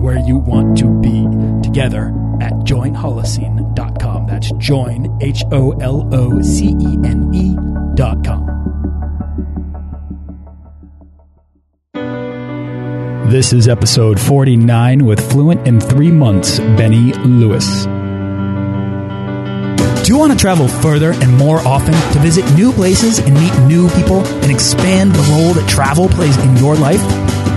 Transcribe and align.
where 0.00 0.18
you 0.18 0.38
want 0.38 0.78
to 0.78 0.88
be 1.00 1.26
together 1.62 2.08
at 2.40 2.52
joinholocene.com. 2.64 4.26
That's 4.26 4.50
join, 4.52 5.18
H 5.20 5.44
O 5.52 5.72
L 5.72 6.08
O 6.12 6.40
C 6.40 6.68
E 6.68 6.98
N 7.04 7.30
E.com. 7.34 8.60
This 13.28 13.52
is 13.52 13.68
episode 13.68 14.18
49 14.18 15.04
with 15.04 15.30
Fluent 15.30 15.68
in 15.68 15.78
Three 15.78 16.10
Months, 16.10 16.58
Benny 16.58 17.12
Lewis. 17.12 17.84
Do 20.04 20.12
you 20.12 20.18
want 20.18 20.32
to 20.32 20.38
travel 20.38 20.66
further 20.66 21.12
and 21.12 21.36
more 21.36 21.58
often 21.58 21.92
to 21.92 22.18
visit 22.18 22.44
new 22.54 22.72
places 22.72 23.20
and 23.20 23.34
meet 23.34 23.56
new 23.68 23.88
people 23.90 24.26
and 24.26 24.50
expand 24.50 25.12
the 25.12 25.22
role 25.30 25.52
that 25.54 25.68
travel 25.68 26.08
plays 26.08 26.36
in 26.38 26.56
your 26.56 26.74
life? 26.74 27.00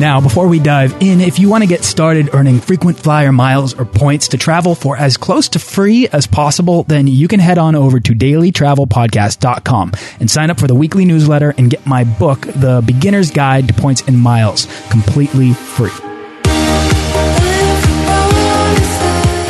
Now, 0.00 0.18
before 0.18 0.48
we 0.48 0.58
dive 0.60 0.96
in, 1.02 1.20
if 1.20 1.38
you 1.38 1.50
want 1.50 1.62
to 1.62 1.68
get 1.68 1.84
started 1.84 2.30
earning 2.32 2.58
frequent 2.58 2.98
flyer 2.98 3.32
miles 3.32 3.74
or 3.74 3.84
points 3.84 4.28
to 4.28 4.38
travel 4.38 4.74
for 4.74 4.96
as 4.96 5.18
close 5.18 5.50
to 5.50 5.58
free 5.58 6.08
as 6.08 6.26
possible, 6.26 6.84
then 6.84 7.06
you 7.06 7.28
can 7.28 7.38
head 7.38 7.58
on 7.58 7.76
over 7.76 8.00
to 8.00 8.14
dailytravelpodcast.com 8.14 9.92
and 10.18 10.30
sign 10.30 10.48
up 10.48 10.58
for 10.58 10.66
the 10.66 10.74
weekly 10.74 11.04
newsletter 11.04 11.54
and 11.58 11.68
get 11.68 11.84
my 11.84 12.04
book, 12.04 12.40
The 12.40 12.82
Beginner's 12.86 13.30
Guide 13.30 13.68
to 13.68 13.74
Points 13.74 14.02
and 14.06 14.18
Miles, 14.18 14.66
completely 14.88 15.52
free. 15.52 15.90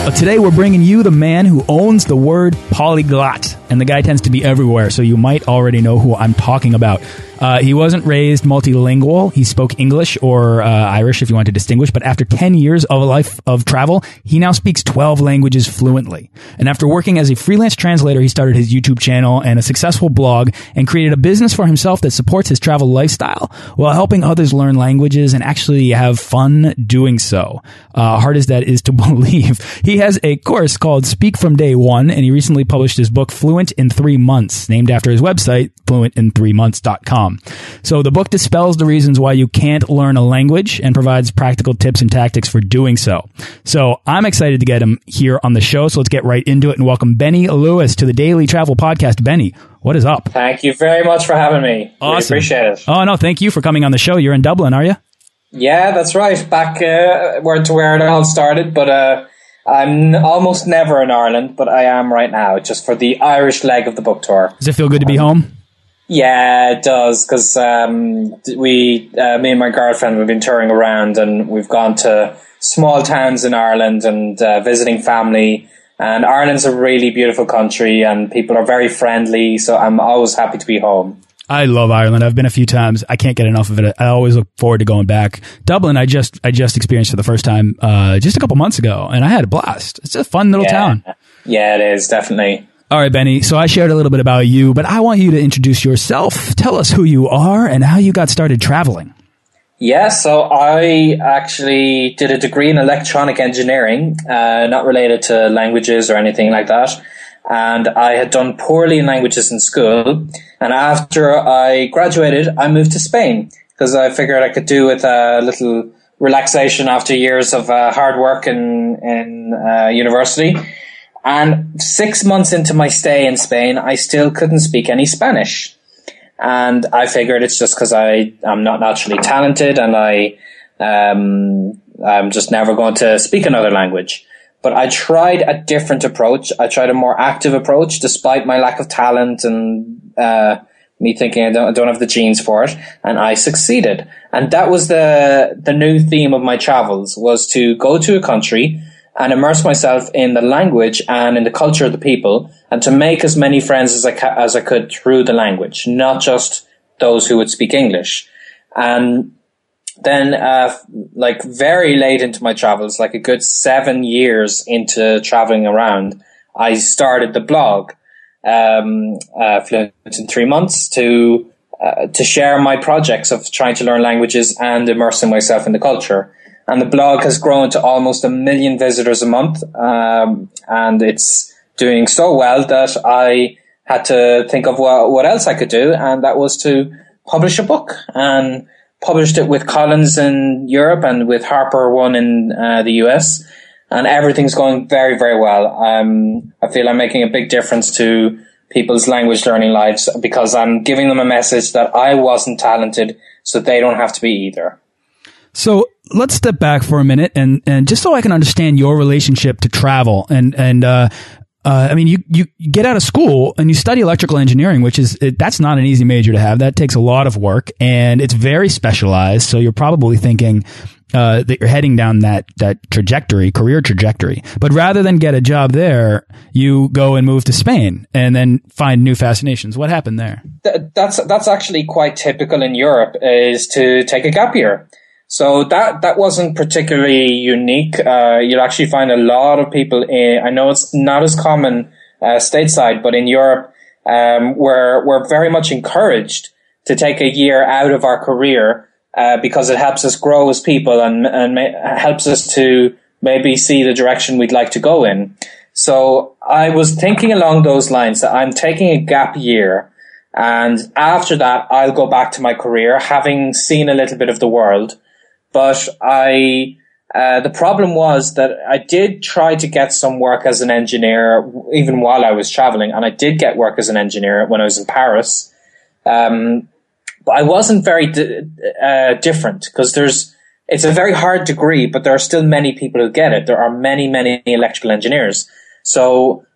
But 0.04 0.16
today 0.16 0.40
we're 0.40 0.50
bringing 0.50 0.82
you 0.82 1.04
the 1.04 1.12
man 1.12 1.46
who 1.46 1.64
owns 1.68 2.06
the 2.06 2.16
word 2.16 2.56
polyglot. 2.70 3.56
And 3.70 3.80
the 3.80 3.84
guy 3.84 4.02
tends 4.02 4.22
to 4.22 4.30
be 4.30 4.44
everywhere, 4.44 4.90
so 4.90 5.02
you 5.02 5.16
might 5.16 5.48
already 5.48 5.80
know 5.80 5.98
who 5.98 6.14
I'm 6.14 6.34
talking 6.34 6.74
about. 6.74 7.00
Uh, 7.40 7.60
he 7.60 7.72
wasn't 7.72 8.04
raised 8.04 8.44
multilingual. 8.44 9.32
He 9.32 9.44
spoke 9.44 9.80
English 9.80 10.18
or 10.20 10.60
uh, 10.60 10.68
Irish, 10.68 11.22
if 11.22 11.30
you 11.30 11.34
want 11.34 11.46
to 11.46 11.52
distinguish. 11.52 11.90
But 11.90 12.02
after 12.02 12.24
10 12.24 12.54
years 12.54 12.84
of 12.84 13.00
a 13.00 13.04
life 13.04 13.40
of 13.46 13.64
travel, 13.64 14.04
he 14.24 14.38
now 14.38 14.52
speaks 14.52 14.82
12 14.82 15.20
languages 15.20 15.66
fluently. 15.66 16.30
And 16.58 16.68
after 16.68 16.86
working 16.86 17.18
as 17.18 17.30
a 17.30 17.34
freelance 17.34 17.74
translator, 17.74 18.20
he 18.20 18.28
started 18.28 18.56
his 18.56 18.72
YouTube 18.72 19.00
channel 19.00 19.40
and 19.40 19.58
a 19.58 19.62
successful 19.62 20.10
blog 20.10 20.50
and 20.74 20.86
created 20.86 21.14
a 21.14 21.16
business 21.16 21.54
for 21.54 21.66
himself 21.66 22.02
that 22.02 22.10
supports 22.10 22.50
his 22.50 22.60
travel 22.60 22.90
lifestyle 22.90 23.50
while 23.76 23.94
helping 23.94 24.22
others 24.22 24.52
learn 24.52 24.74
languages 24.74 25.32
and 25.32 25.42
actually 25.42 25.90
have 25.90 26.20
fun 26.20 26.74
doing 26.86 27.18
so. 27.18 27.62
Uh, 27.94 28.20
hard 28.20 28.36
as 28.36 28.46
that 28.46 28.64
is 28.64 28.82
to 28.82 28.92
believe. 29.00 29.80
He 29.82 29.96
has 29.98 30.20
a 30.22 30.36
course 30.36 30.76
called 30.76 31.06
Speak 31.06 31.38
from 31.38 31.56
Day 31.56 31.74
One, 31.74 32.10
and 32.10 32.20
he 32.20 32.30
recently 32.30 32.64
published 32.64 32.98
his 32.98 33.08
book 33.08 33.32
Fluent 33.32 33.59
in 33.72 33.90
Three 33.90 34.16
Months, 34.16 34.68
named 34.68 34.90
after 34.90 35.10
his 35.10 35.20
website, 35.20 35.72
fluentin3months.com. 35.86 37.38
So 37.82 38.02
the 38.02 38.10
book 38.10 38.30
dispels 38.30 38.76
the 38.76 38.86
reasons 38.86 39.20
why 39.20 39.32
you 39.32 39.48
can't 39.48 39.88
learn 39.88 40.16
a 40.16 40.22
language 40.22 40.80
and 40.80 40.94
provides 40.94 41.30
practical 41.30 41.74
tips 41.74 42.00
and 42.00 42.10
tactics 42.10 42.48
for 42.48 42.60
doing 42.60 42.96
so. 42.96 43.28
So 43.64 44.00
I'm 44.06 44.24
excited 44.24 44.60
to 44.60 44.66
get 44.66 44.80
him 44.82 44.98
here 45.06 45.38
on 45.42 45.52
the 45.52 45.60
show. 45.60 45.88
So 45.88 46.00
let's 46.00 46.08
get 46.08 46.24
right 46.24 46.44
into 46.44 46.70
it 46.70 46.78
and 46.78 46.86
welcome 46.86 47.16
Benny 47.16 47.48
Lewis 47.48 47.94
to 47.96 48.06
the 48.06 48.12
Daily 48.12 48.46
Travel 48.46 48.76
Podcast. 48.76 49.22
Benny, 49.22 49.54
what 49.80 49.96
is 49.96 50.04
up? 50.04 50.30
Thank 50.30 50.62
you 50.62 50.72
very 50.72 51.04
much 51.04 51.26
for 51.26 51.34
having 51.34 51.62
me. 51.62 51.94
Awesome. 52.00 52.14
Really 52.14 52.24
appreciate 52.24 52.66
it. 52.72 52.84
Oh, 52.88 53.04
no, 53.04 53.16
thank 53.16 53.40
you 53.40 53.50
for 53.50 53.60
coming 53.60 53.84
on 53.84 53.92
the 53.92 53.98
show. 53.98 54.16
You're 54.16 54.34
in 54.34 54.42
Dublin, 54.42 54.72
are 54.72 54.84
you? 54.84 54.96
Yeah, 55.52 55.90
that's 55.92 56.14
right. 56.14 56.48
Back 56.48 56.80
uh, 56.80 57.40
where 57.40 57.62
to 57.62 57.72
where 57.72 57.96
it 57.96 58.02
all 58.02 58.24
started, 58.24 58.72
but 58.72 58.88
uh, 58.88 59.26
I'm 59.66 60.14
almost 60.14 60.66
never 60.66 61.02
in 61.02 61.10
Ireland, 61.10 61.56
but 61.56 61.68
I 61.68 61.84
am 61.84 62.12
right 62.12 62.30
now, 62.30 62.58
just 62.58 62.84
for 62.84 62.94
the 62.94 63.20
Irish 63.20 63.62
leg 63.62 63.86
of 63.86 63.96
the 63.96 64.02
book 64.02 64.22
tour. 64.22 64.54
Does 64.58 64.68
it 64.68 64.74
feel 64.74 64.88
good 64.88 65.00
to 65.00 65.06
be 65.06 65.16
home? 65.16 65.56
Yeah, 66.08 66.72
it 66.72 66.82
does 66.82 67.24
because 67.24 67.56
um, 67.56 68.34
we, 68.56 69.10
uh, 69.16 69.38
me 69.38 69.50
and 69.50 69.60
my 69.60 69.70
girlfriend, 69.70 70.18
we've 70.18 70.26
been 70.26 70.40
touring 70.40 70.70
around 70.70 71.18
and 71.18 71.48
we've 71.48 71.68
gone 71.68 71.94
to 71.96 72.36
small 72.58 73.02
towns 73.02 73.44
in 73.44 73.54
Ireland 73.54 74.04
and 74.04 74.40
uh, 74.42 74.58
visiting 74.60 75.00
family. 75.00 75.68
And 76.00 76.24
Ireland's 76.26 76.64
a 76.64 76.74
really 76.74 77.10
beautiful 77.10 77.46
country 77.46 78.02
and 78.04 78.28
people 78.28 78.56
are 78.56 78.66
very 78.66 78.88
friendly. 78.88 79.56
So 79.58 79.76
I'm 79.76 80.00
always 80.00 80.34
happy 80.34 80.58
to 80.58 80.66
be 80.66 80.80
home. 80.80 81.22
I 81.50 81.64
love 81.64 81.90
Ireland. 81.90 82.22
I've 82.22 82.36
been 82.36 82.46
a 82.46 82.50
few 82.50 82.64
times. 82.64 83.02
I 83.08 83.16
can't 83.16 83.36
get 83.36 83.46
enough 83.48 83.70
of 83.70 83.80
it. 83.80 83.96
I 83.98 84.06
always 84.06 84.36
look 84.36 84.46
forward 84.56 84.78
to 84.78 84.84
going 84.84 85.06
back. 85.06 85.40
Dublin, 85.64 85.96
I 85.96 86.06
just 86.06 86.38
I 86.44 86.52
just 86.52 86.76
experienced 86.76 87.10
for 87.10 87.16
the 87.16 87.24
first 87.24 87.44
time 87.44 87.74
uh, 87.80 88.20
just 88.20 88.36
a 88.36 88.40
couple 88.40 88.54
months 88.54 88.78
ago, 88.78 89.08
and 89.10 89.24
I 89.24 89.28
had 89.28 89.42
a 89.42 89.46
blast. 89.48 89.98
It's 90.04 90.14
a 90.14 90.22
fun 90.22 90.52
little 90.52 90.64
yeah. 90.64 90.70
town. 90.70 91.04
Yeah, 91.44 91.74
it 91.74 91.94
is 91.94 92.06
definitely. 92.06 92.68
All 92.88 93.00
right, 93.00 93.12
Benny. 93.12 93.42
So 93.42 93.58
I 93.58 93.66
shared 93.66 93.90
a 93.90 93.96
little 93.96 94.10
bit 94.10 94.20
about 94.20 94.46
you, 94.46 94.74
but 94.74 94.84
I 94.84 95.00
want 95.00 95.20
you 95.20 95.32
to 95.32 95.40
introduce 95.40 95.84
yourself. 95.84 96.54
Tell 96.54 96.76
us 96.76 96.92
who 96.92 97.02
you 97.02 97.28
are 97.28 97.66
and 97.66 97.82
how 97.82 97.98
you 97.98 98.12
got 98.12 98.30
started 98.30 98.60
traveling. 98.60 99.12
Yeah, 99.78 100.08
so 100.08 100.42
I 100.42 101.16
actually 101.20 102.14
did 102.16 102.30
a 102.30 102.38
degree 102.38 102.70
in 102.70 102.78
electronic 102.78 103.40
engineering, 103.40 104.16
uh, 104.28 104.68
not 104.68 104.84
related 104.84 105.22
to 105.22 105.48
languages 105.48 106.10
or 106.10 106.16
anything 106.16 106.52
like 106.52 106.68
that 106.68 107.02
and 107.48 107.88
I 107.88 108.12
had 108.12 108.30
done 108.30 108.56
poorly 108.56 108.98
in 108.98 109.06
languages 109.06 109.50
in 109.50 109.60
school. 109.60 110.26
And 110.60 110.72
after 110.72 111.38
I 111.38 111.86
graduated, 111.86 112.48
I 112.58 112.68
moved 112.68 112.92
to 112.92 113.00
Spain 113.00 113.50
because 113.70 113.94
I 113.94 114.10
figured 114.10 114.42
I 114.42 114.50
could 114.50 114.66
do 114.66 114.86
with 114.86 115.04
a 115.04 115.40
little 115.42 115.90
relaxation 116.18 116.88
after 116.88 117.16
years 117.16 117.54
of 117.54 117.70
uh, 117.70 117.92
hard 117.92 118.20
work 118.20 118.46
in 118.46 118.98
in 119.02 119.54
uh, 119.54 119.88
university. 119.88 120.54
And 121.24 121.80
six 121.80 122.24
months 122.24 122.52
into 122.52 122.72
my 122.72 122.88
stay 122.88 123.26
in 123.26 123.36
Spain, 123.36 123.76
I 123.78 123.94
still 123.94 124.30
couldn't 124.30 124.60
speak 124.60 124.88
any 124.88 125.06
Spanish. 125.06 125.76
And 126.38 126.86
I 126.92 127.06
figured 127.06 127.42
it's 127.42 127.58
just 127.58 127.74
because 127.74 127.92
I 127.92 128.32
am 128.42 128.64
not 128.64 128.80
naturally 128.80 129.18
talented 129.18 129.78
and 129.78 129.94
I 129.94 130.38
um, 130.78 131.80
I'm 132.04 132.30
just 132.30 132.50
never 132.50 132.74
going 132.74 132.94
to 132.96 133.18
speak 133.18 133.44
another 133.44 133.70
language. 133.70 134.24
But 134.62 134.74
I 134.74 134.88
tried 134.88 135.42
a 135.42 135.62
different 135.66 136.04
approach. 136.04 136.52
I 136.58 136.68
tried 136.68 136.90
a 136.90 136.94
more 136.94 137.18
active 137.18 137.54
approach, 137.54 138.00
despite 138.00 138.46
my 138.46 138.58
lack 138.58 138.78
of 138.78 138.88
talent 138.88 139.44
and 139.44 140.12
uh, 140.18 140.60
me 140.98 141.16
thinking 141.16 141.46
I 141.46 141.52
don't, 141.52 141.68
I 141.68 141.72
don't 141.72 141.88
have 141.88 141.98
the 141.98 142.06
genes 142.06 142.40
for 142.40 142.64
it. 142.64 142.76
And 143.02 143.18
I 143.18 143.34
succeeded. 143.34 144.06
And 144.32 144.50
that 144.50 144.70
was 144.70 144.88
the 144.88 145.58
the 145.58 145.72
new 145.72 145.98
theme 145.98 146.34
of 146.34 146.42
my 146.42 146.56
travels 146.56 147.16
was 147.16 147.46
to 147.48 147.74
go 147.76 147.98
to 147.98 148.16
a 148.16 148.22
country 148.22 148.82
and 149.18 149.32
immerse 149.32 149.64
myself 149.64 150.08
in 150.14 150.34
the 150.34 150.42
language 150.42 151.02
and 151.08 151.36
in 151.36 151.44
the 151.44 151.50
culture 151.50 151.84
of 151.84 151.92
the 151.92 151.98
people, 151.98 152.50
and 152.70 152.82
to 152.82 152.90
make 152.90 153.24
as 153.24 153.36
many 153.36 153.60
friends 153.60 153.92
as 153.94 154.06
I 154.06 154.12
ca- 154.12 154.34
as 154.36 154.54
I 154.54 154.60
could 154.60 154.92
through 154.92 155.24
the 155.24 155.32
language, 155.32 155.86
not 155.86 156.22
just 156.22 156.66
those 157.00 157.26
who 157.26 157.36
would 157.38 157.50
speak 157.50 157.74
English. 157.74 158.28
And 158.76 159.32
then, 160.02 160.34
uh, 160.34 160.76
like 161.14 161.42
very 161.42 161.96
late 161.96 162.22
into 162.22 162.42
my 162.42 162.54
travels, 162.54 162.98
like 162.98 163.14
a 163.14 163.18
good 163.18 163.42
seven 163.42 164.04
years 164.04 164.64
into 164.66 165.20
traveling 165.20 165.66
around, 165.66 166.22
I 166.56 166.74
started 166.74 167.32
the 167.32 167.40
blog, 167.40 167.92
um, 168.46 169.18
uh, 169.38 169.60
Fluent 169.60 169.92
in 170.18 170.26
three 170.26 170.46
months 170.46 170.88
to, 170.90 171.50
uh, 171.82 172.06
to 172.06 172.24
share 172.24 172.60
my 172.60 172.76
projects 172.76 173.30
of 173.30 173.50
trying 173.50 173.74
to 173.76 173.84
learn 173.84 174.02
languages 174.02 174.56
and 174.60 174.88
immersing 174.88 175.30
myself 175.30 175.66
in 175.66 175.72
the 175.72 175.78
culture. 175.78 176.34
And 176.66 176.80
the 176.80 176.86
blog 176.86 177.22
has 177.24 177.38
grown 177.38 177.70
to 177.70 177.82
almost 177.82 178.24
a 178.24 178.28
million 178.28 178.78
visitors 178.78 179.22
a 179.22 179.26
month. 179.26 179.62
Um, 179.74 180.50
and 180.68 181.02
it's 181.02 181.52
doing 181.76 182.06
so 182.06 182.36
well 182.36 182.66
that 182.66 182.96
I 183.04 183.56
had 183.84 184.04
to 184.06 184.46
think 184.48 184.66
of 184.66 184.78
what, 184.78 185.10
what 185.10 185.26
else 185.26 185.46
I 185.46 185.54
could 185.54 185.68
do. 185.68 185.92
And 185.92 186.22
that 186.22 186.36
was 186.36 186.56
to 186.62 186.92
publish 187.26 187.58
a 187.58 187.62
book 187.62 187.94
and, 188.14 188.68
published 189.00 189.38
it 189.38 189.48
with 189.48 189.66
Collins 189.66 190.18
in 190.18 190.68
Europe 190.68 191.04
and 191.04 191.26
with 191.26 191.44
Harper 191.44 191.90
One 191.90 192.14
in 192.14 192.52
uh, 192.52 192.82
the 192.82 192.92
US, 193.04 193.44
and 193.90 194.06
everything's 194.06 194.54
going 194.54 194.88
very, 194.88 195.18
very 195.18 195.40
well. 195.40 195.66
Um, 195.82 196.52
I 196.62 196.68
feel 196.68 196.88
I'm 196.88 196.96
making 196.96 197.22
a 197.22 197.28
big 197.28 197.48
difference 197.48 197.96
to 197.96 198.38
people's 198.70 199.08
language 199.08 199.46
learning 199.46 199.72
lives 199.72 200.08
because 200.20 200.54
I'm 200.54 200.82
giving 200.82 201.08
them 201.08 201.18
a 201.18 201.24
message 201.24 201.72
that 201.72 201.94
I 201.94 202.14
wasn't 202.14 202.60
talented, 202.60 203.18
so 203.42 203.60
they 203.60 203.80
don't 203.80 203.96
have 203.96 204.12
to 204.14 204.20
be 204.20 204.30
either. 204.30 204.78
So 205.52 205.86
let's 206.12 206.34
step 206.34 206.58
back 206.58 206.82
for 206.82 207.00
a 207.00 207.04
minute 207.04 207.32
and 207.34 207.62
and 207.66 207.88
just 207.88 208.02
so 208.02 208.14
I 208.14 208.20
can 208.20 208.32
understand 208.32 208.78
your 208.78 208.96
relationship 208.96 209.60
to 209.62 209.68
travel 209.68 210.26
and 210.30 210.54
and 210.54 210.84
uh, 210.84 211.08
uh, 211.64 211.88
I 211.90 211.94
mean, 211.94 212.06
you, 212.06 212.18
you 212.28 212.46
get 212.70 212.86
out 212.86 212.96
of 212.96 213.02
school 213.02 213.54
and 213.58 213.68
you 213.68 213.74
study 213.74 214.00
electrical 214.00 214.38
engineering, 214.38 214.80
which 214.82 214.98
is, 214.98 215.16
it, 215.20 215.38
that's 215.38 215.60
not 215.60 215.78
an 215.78 215.84
easy 215.84 216.04
major 216.04 216.32
to 216.32 216.38
have. 216.38 216.60
That 216.60 216.74
takes 216.74 216.94
a 216.94 217.00
lot 217.00 217.26
of 217.26 217.36
work 217.36 217.70
and 217.80 218.20
it's 218.20 218.32
very 218.32 218.68
specialized. 218.68 219.48
So 219.48 219.58
you're 219.58 219.72
probably 219.72 220.16
thinking, 220.16 220.64
uh, 221.12 221.42
that 221.42 221.60
you're 221.60 221.68
heading 221.68 221.96
down 221.96 222.20
that, 222.20 222.46
that 222.58 222.90
trajectory, 222.90 223.50
career 223.50 223.80
trajectory. 223.80 224.42
But 224.60 224.72
rather 224.72 225.02
than 225.02 225.16
get 225.16 225.34
a 225.34 225.40
job 225.40 225.72
there, 225.72 226.24
you 226.52 226.88
go 226.90 227.16
and 227.16 227.26
move 227.26 227.44
to 227.44 227.52
Spain 227.52 228.06
and 228.14 228.34
then 228.34 228.60
find 228.70 229.02
new 229.02 229.14
fascinations. 229.14 229.76
What 229.76 229.90
happened 229.90 230.20
there? 230.20 230.42
That's, 230.62 231.22
that's 231.24 231.48
actually 231.48 231.84
quite 231.84 232.16
typical 232.16 232.62
in 232.62 232.74
Europe 232.74 233.16
is 233.20 233.66
to 233.68 234.04
take 234.04 234.24
a 234.24 234.30
gap 234.30 234.54
year. 234.54 234.88
So 235.32 235.62
that 235.62 236.02
that 236.02 236.18
wasn't 236.18 236.56
particularly 236.56 237.32
unique. 237.32 238.04
Uh, 238.04 238.38
you'll 238.42 238.60
actually 238.60 238.90
find 238.90 239.12
a 239.12 239.16
lot 239.16 239.60
of 239.60 239.70
people. 239.70 240.02
In, 240.02 240.42
I 240.44 240.50
know 240.50 240.70
it's 240.70 240.92
not 240.92 241.22
as 241.22 241.36
common 241.36 241.92
uh, 242.20 242.40
stateside, 242.42 243.00
but 243.00 243.14
in 243.14 243.28
Europe, 243.28 243.72
um, 244.04 244.56
we're 244.56 245.06
we're 245.06 245.28
very 245.28 245.48
much 245.48 245.70
encouraged 245.70 246.48
to 246.86 246.96
take 246.96 247.20
a 247.20 247.32
year 247.32 247.62
out 247.62 247.92
of 247.92 248.02
our 248.02 248.24
career 248.24 248.88
uh, 249.16 249.36
because 249.36 249.70
it 249.70 249.78
helps 249.78 250.04
us 250.04 250.16
grow 250.16 250.50
as 250.50 250.58
people 250.58 251.00
and 251.00 251.24
and 251.24 251.54
ma- 251.54 251.96
helps 251.96 252.26
us 252.26 252.52
to 252.56 252.96
maybe 253.22 253.54
see 253.54 253.84
the 253.84 253.94
direction 253.94 254.36
we'd 254.36 254.50
like 254.50 254.72
to 254.72 254.80
go 254.80 255.04
in. 255.04 255.36
So 255.72 256.34
I 256.42 256.70
was 256.70 256.96
thinking 256.96 257.30
along 257.30 257.62
those 257.62 257.88
lines 257.88 258.22
that 258.22 258.34
I'm 258.34 258.50
taking 258.50 258.88
a 258.88 258.98
gap 258.98 259.36
year. 259.36 259.92
And 260.34 260.80
after 260.96 261.36
that, 261.36 261.68
I'll 261.70 261.92
go 261.92 262.08
back 262.08 262.32
to 262.32 262.42
my 262.42 262.54
career, 262.54 262.98
having 262.98 263.52
seen 263.52 263.88
a 263.88 263.94
little 263.94 264.18
bit 264.18 264.28
of 264.28 264.40
the 264.40 264.48
world 264.48 264.98
but 265.52 265.88
I, 266.00 266.76
uh, 267.14 267.40
the 267.40 267.50
problem 267.50 267.94
was 267.94 268.34
that 268.34 268.52
I 268.68 268.78
did 268.78 269.22
try 269.22 269.54
to 269.56 269.66
get 269.66 269.92
some 269.92 270.20
work 270.20 270.46
as 270.46 270.60
an 270.60 270.70
engineer 270.70 271.50
even 271.72 272.00
while 272.00 272.24
I 272.24 272.32
was 272.32 272.50
traveling, 272.50 272.92
and 272.92 273.04
I 273.04 273.10
did 273.10 273.38
get 273.38 273.56
work 273.56 273.78
as 273.78 273.88
an 273.88 273.96
engineer 273.96 274.46
when 274.46 274.60
I 274.60 274.64
was 274.64 274.78
in 274.78 274.86
Paris. 274.86 275.52
Um, 276.06 276.68
but 277.24 277.32
I 277.32 277.42
wasn't 277.42 277.84
very 277.84 278.06
di- 278.06 278.40
uh, 278.82 279.14
different 279.14 279.66
because 279.66 279.92
there's 279.92 280.34
it's 280.68 280.84
a 280.84 280.92
very 280.92 281.12
hard 281.12 281.46
degree, 281.46 281.86
but 281.86 282.04
there 282.04 282.14
are 282.14 282.18
still 282.18 282.44
many 282.44 282.72
people 282.72 283.00
who 283.00 283.10
get 283.10 283.32
it. 283.32 283.46
There 283.46 283.60
are 283.60 283.76
many, 283.76 284.06
many 284.06 284.40
electrical 284.46 284.92
engineers. 284.92 285.48
So 285.82 286.46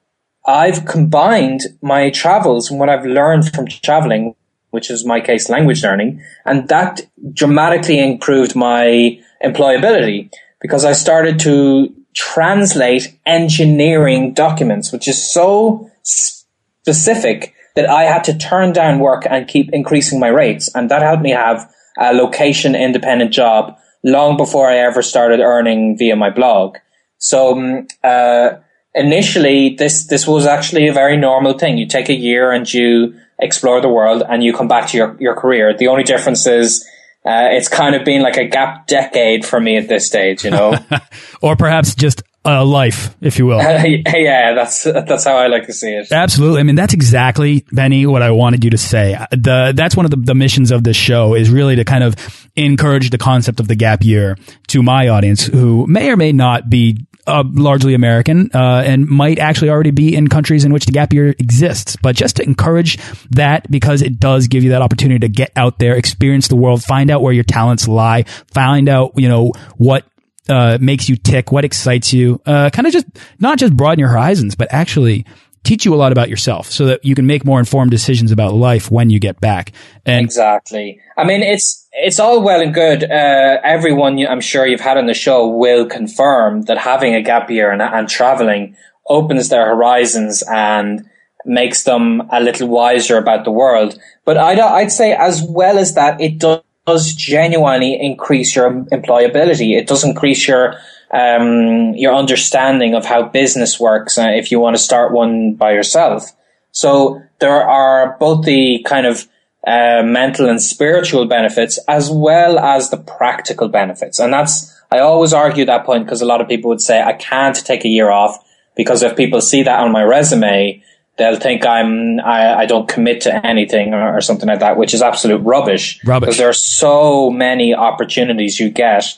I've 0.46 0.84
combined 0.84 1.62
my 1.82 2.10
travels 2.10 2.70
and 2.70 2.78
what 2.78 2.88
I've 2.88 3.04
learned 3.04 3.52
from 3.52 3.66
traveling 3.66 4.36
which 4.74 4.90
is 4.90 5.06
my 5.06 5.20
case 5.20 5.48
language 5.48 5.84
learning. 5.84 6.20
And 6.44 6.68
that 6.68 7.02
dramatically 7.32 8.02
improved 8.02 8.56
my 8.56 9.20
employability 9.42 10.30
because 10.60 10.84
I 10.84 10.94
started 10.94 11.38
to 11.40 11.94
translate 12.14 13.16
engineering 13.24 14.34
documents, 14.34 14.90
which 14.90 15.06
is 15.06 15.32
so 15.32 15.88
specific 16.02 17.54
that 17.76 17.88
I 17.88 18.02
had 18.02 18.24
to 18.24 18.36
turn 18.36 18.72
down 18.72 18.98
work 18.98 19.22
and 19.30 19.46
keep 19.46 19.72
increasing 19.72 20.18
my 20.18 20.28
rates. 20.28 20.68
And 20.74 20.90
that 20.90 21.02
helped 21.02 21.22
me 21.22 21.30
have 21.30 21.72
a 21.96 22.12
location 22.12 22.74
independent 22.74 23.32
job 23.32 23.78
long 24.02 24.36
before 24.36 24.68
I 24.68 24.78
ever 24.78 25.02
started 25.02 25.38
earning 25.38 25.96
via 25.96 26.16
my 26.16 26.30
blog. 26.30 26.78
So, 27.18 27.52
um, 27.52 27.86
uh, 28.02 28.50
initially 28.92 29.76
this, 29.76 30.06
this 30.06 30.26
was 30.26 30.46
actually 30.46 30.88
a 30.88 30.92
very 30.92 31.16
normal 31.16 31.56
thing. 31.56 31.78
You 31.78 31.86
take 31.86 32.08
a 32.08 32.14
year 32.14 32.50
and 32.50 32.72
you 32.72 33.14
explore 33.44 33.80
the 33.80 33.88
world 33.88 34.22
and 34.28 34.42
you 34.42 34.52
come 34.52 34.68
back 34.68 34.88
to 34.88 34.96
your, 34.96 35.16
your 35.20 35.36
career. 35.36 35.76
The 35.76 35.88
only 35.88 36.02
difference 36.02 36.46
is 36.46 36.84
uh, 37.24 37.48
it's 37.52 37.68
kind 37.68 37.94
of 37.94 38.04
been 38.04 38.22
like 38.22 38.36
a 38.36 38.46
gap 38.46 38.86
decade 38.86 39.46
for 39.46 39.60
me 39.60 39.76
at 39.76 39.88
this 39.88 40.06
stage, 40.06 40.44
you 40.44 40.50
know, 40.50 40.76
or 41.42 41.56
perhaps 41.56 41.94
just 41.94 42.22
a 42.44 42.64
life, 42.64 43.16
if 43.22 43.38
you 43.38 43.46
will. 43.46 43.58
yeah, 44.06 44.52
that's 44.52 44.84
that's 44.84 45.24
how 45.24 45.36
I 45.36 45.46
like 45.46 45.66
to 45.66 45.72
see 45.72 45.90
it. 45.90 46.12
Absolutely. 46.12 46.60
I 46.60 46.62
mean, 46.64 46.74
that's 46.74 46.92
exactly 46.92 47.64
Benny 47.72 48.04
what 48.04 48.20
I 48.20 48.30
wanted 48.30 48.64
you 48.64 48.70
to 48.70 48.78
say. 48.78 49.16
The 49.30 49.72
that's 49.74 49.96
one 49.96 50.04
of 50.04 50.10
the, 50.10 50.18
the 50.18 50.34
missions 50.34 50.70
of 50.70 50.84
this 50.84 50.96
show 50.96 51.34
is 51.34 51.48
really 51.48 51.76
to 51.76 51.84
kind 51.84 52.04
of 52.04 52.14
encourage 52.56 53.08
the 53.10 53.18
concept 53.18 53.60
of 53.60 53.68
the 53.68 53.74
gap 53.74 54.02
year 54.02 54.36
to 54.68 54.82
my 54.82 55.08
audience 55.08 55.44
who 55.44 55.86
may 55.86 56.10
or 56.10 56.16
may 56.16 56.32
not 56.32 56.68
be 56.68 57.06
uh, 57.26 57.44
largely 57.52 57.94
American 57.94 58.50
uh, 58.54 58.82
and 58.84 59.08
might 59.08 59.38
actually 59.38 59.70
already 59.70 59.90
be 59.90 60.14
in 60.14 60.28
countries 60.28 60.64
in 60.64 60.72
which 60.72 60.86
the 60.86 60.92
gap 60.92 61.12
year 61.12 61.30
exists. 61.30 61.96
But 61.96 62.16
just 62.16 62.36
to 62.36 62.42
encourage 62.42 62.98
that 63.30 63.70
because 63.70 64.02
it 64.02 64.20
does 64.20 64.48
give 64.48 64.64
you 64.64 64.70
that 64.70 64.82
opportunity 64.82 65.20
to 65.20 65.28
get 65.28 65.52
out 65.56 65.78
there, 65.78 65.96
experience 65.96 66.48
the 66.48 66.56
world, 66.56 66.82
find 66.82 67.10
out 67.10 67.22
where 67.22 67.32
your 67.32 67.44
talents 67.44 67.88
lie, 67.88 68.24
find 68.52 68.88
out, 68.88 69.12
you 69.16 69.28
know, 69.28 69.52
what 69.76 70.04
uh, 70.48 70.78
makes 70.80 71.08
you 71.08 71.16
tick, 71.16 71.50
what 71.50 71.64
excites 71.64 72.12
you, 72.12 72.40
uh, 72.46 72.70
kind 72.70 72.86
of 72.86 72.92
just 72.92 73.06
not 73.38 73.58
just 73.58 73.74
broaden 73.74 73.98
your 73.98 74.10
horizons, 74.10 74.54
but 74.54 74.68
actually 74.70 75.24
teach 75.64 75.84
you 75.84 75.94
a 75.94 75.96
lot 75.96 76.12
about 76.12 76.28
yourself 76.28 76.70
so 76.70 76.86
that 76.86 77.04
you 77.04 77.14
can 77.14 77.26
make 77.26 77.44
more 77.44 77.58
informed 77.58 77.90
decisions 77.90 78.30
about 78.30 78.54
life 78.54 78.90
when 78.90 79.10
you 79.10 79.18
get 79.18 79.40
back. 79.40 79.72
And 80.06 80.24
exactly. 80.24 81.00
I 81.16 81.24
mean, 81.24 81.42
it's, 81.42 81.88
it's 81.92 82.20
all 82.20 82.42
well 82.42 82.60
and 82.60 82.72
good. 82.72 83.02
Uh, 83.02 83.58
everyone 83.64 84.18
I'm 84.26 84.40
sure 84.40 84.66
you've 84.66 84.80
had 84.80 84.98
on 84.98 85.06
the 85.06 85.14
show 85.14 85.48
will 85.48 85.86
confirm 85.86 86.62
that 86.62 86.78
having 86.78 87.14
a 87.14 87.22
gap 87.22 87.50
year 87.50 87.72
and, 87.72 87.82
and 87.82 88.08
traveling 88.08 88.76
opens 89.08 89.48
their 89.48 89.66
horizons 89.66 90.42
and 90.46 91.08
makes 91.46 91.82
them 91.82 92.22
a 92.30 92.40
little 92.40 92.68
wiser 92.68 93.16
about 93.16 93.44
the 93.44 93.50
world. 93.50 93.98
But 94.24 94.38
I'd, 94.38 94.58
I'd 94.58 94.92
say 94.92 95.12
as 95.12 95.42
well 95.42 95.78
as 95.78 95.94
that, 95.94 96.20
it 96.20 96.38
does 96.38 96.60
does 96.86 97.14
genuinely 97.14 97.98
increase 97.98 98.54
your 98.54 98.70
employability. 98.70 99.76
It 99.76 99.86
does 99.86 100.04
increase 100.04 100.46
your 100.46 100.78
um, 101.14 101.94
your 101.94 102.12
understanding 102.12 102.94
of 102.94 103.04
how 103.04 103.22
business 103.22 103.78
works 103.78 104.18
uh, 104.18 104.32
if 104.34 104.50
you 104.50 104.58
want 104.58 104.76
to 104.76 104.82
start 104.82 105.12
one 105.12 105.54
by 105.54 105.72
yourself. 105.72 106.32
So 106.72 107.22
there 107.38 107.62
are 107.62 108.16
both 108.18 108.44
the 108.44 108.84
kind 108.84 109.06
of 109.06 109.28
uh, 109.64 110.02
mental 110.04 110.48
and 110.48 110.60
spiritual 110.60 111.26
benefits 111.26 111.78
as 111.86 112.10
well 112.10 112.58
as 112.58 112.90
the 112.90 112.96
practical 112.96 113.68
benefits. 113.68 114.18
And 114.18 114.32
that's, 114.32 114.74
I 114.90 114.98
always 114.98 115.32
argue 115.32 115.64
that 115.66 115.86
point 115.86 116.04
because 116.04 116.20
a 116.20 116.26
lot 116.26 116.40
of 116.40 116.48
people 116.48 116.68
would 116.70 116.80
say, 116.80 117.00
I 117.00 117.12
can't 117.12 117.56
take 117.64 117.84
a 117.84 117.88
year 117.88 118.10
off 118.10 118.44
because 118.76 119.02
if 119.02 119.16
people 119.16 119.40
see 119.40 119.62
that 119.62 119.80
on 119.80 119.92
my 119.92 120.02
resume, 120.02 120.82
they'll 121.16 121.38
think 121.38 121.64
I'm 121.64 122.18
I, 122.20 122.54
I 122.62 122.66
don't 122.66 122.88
commit 122.88 123.20
to 123.22 123.46
anything 123.46 123.94
or, 123.94 124.16
or, 124.16 124.20
something 124.20 124.48
like 124.48 124.58
that, 124.58 124.76
which 124.76 124.94
is 124.94 125.00
absolute 125.00 125.38
rubbish. 125.38 126.04
Rubbish. 126.04 126.26
Because 126.26 126.38
there 126.38 126.48
are 126.48 126.52
so 126.52 127.30
many 127.30 127.72
opportunities 127.72 128.58
you 128.58 128.68
get 128.68 129.16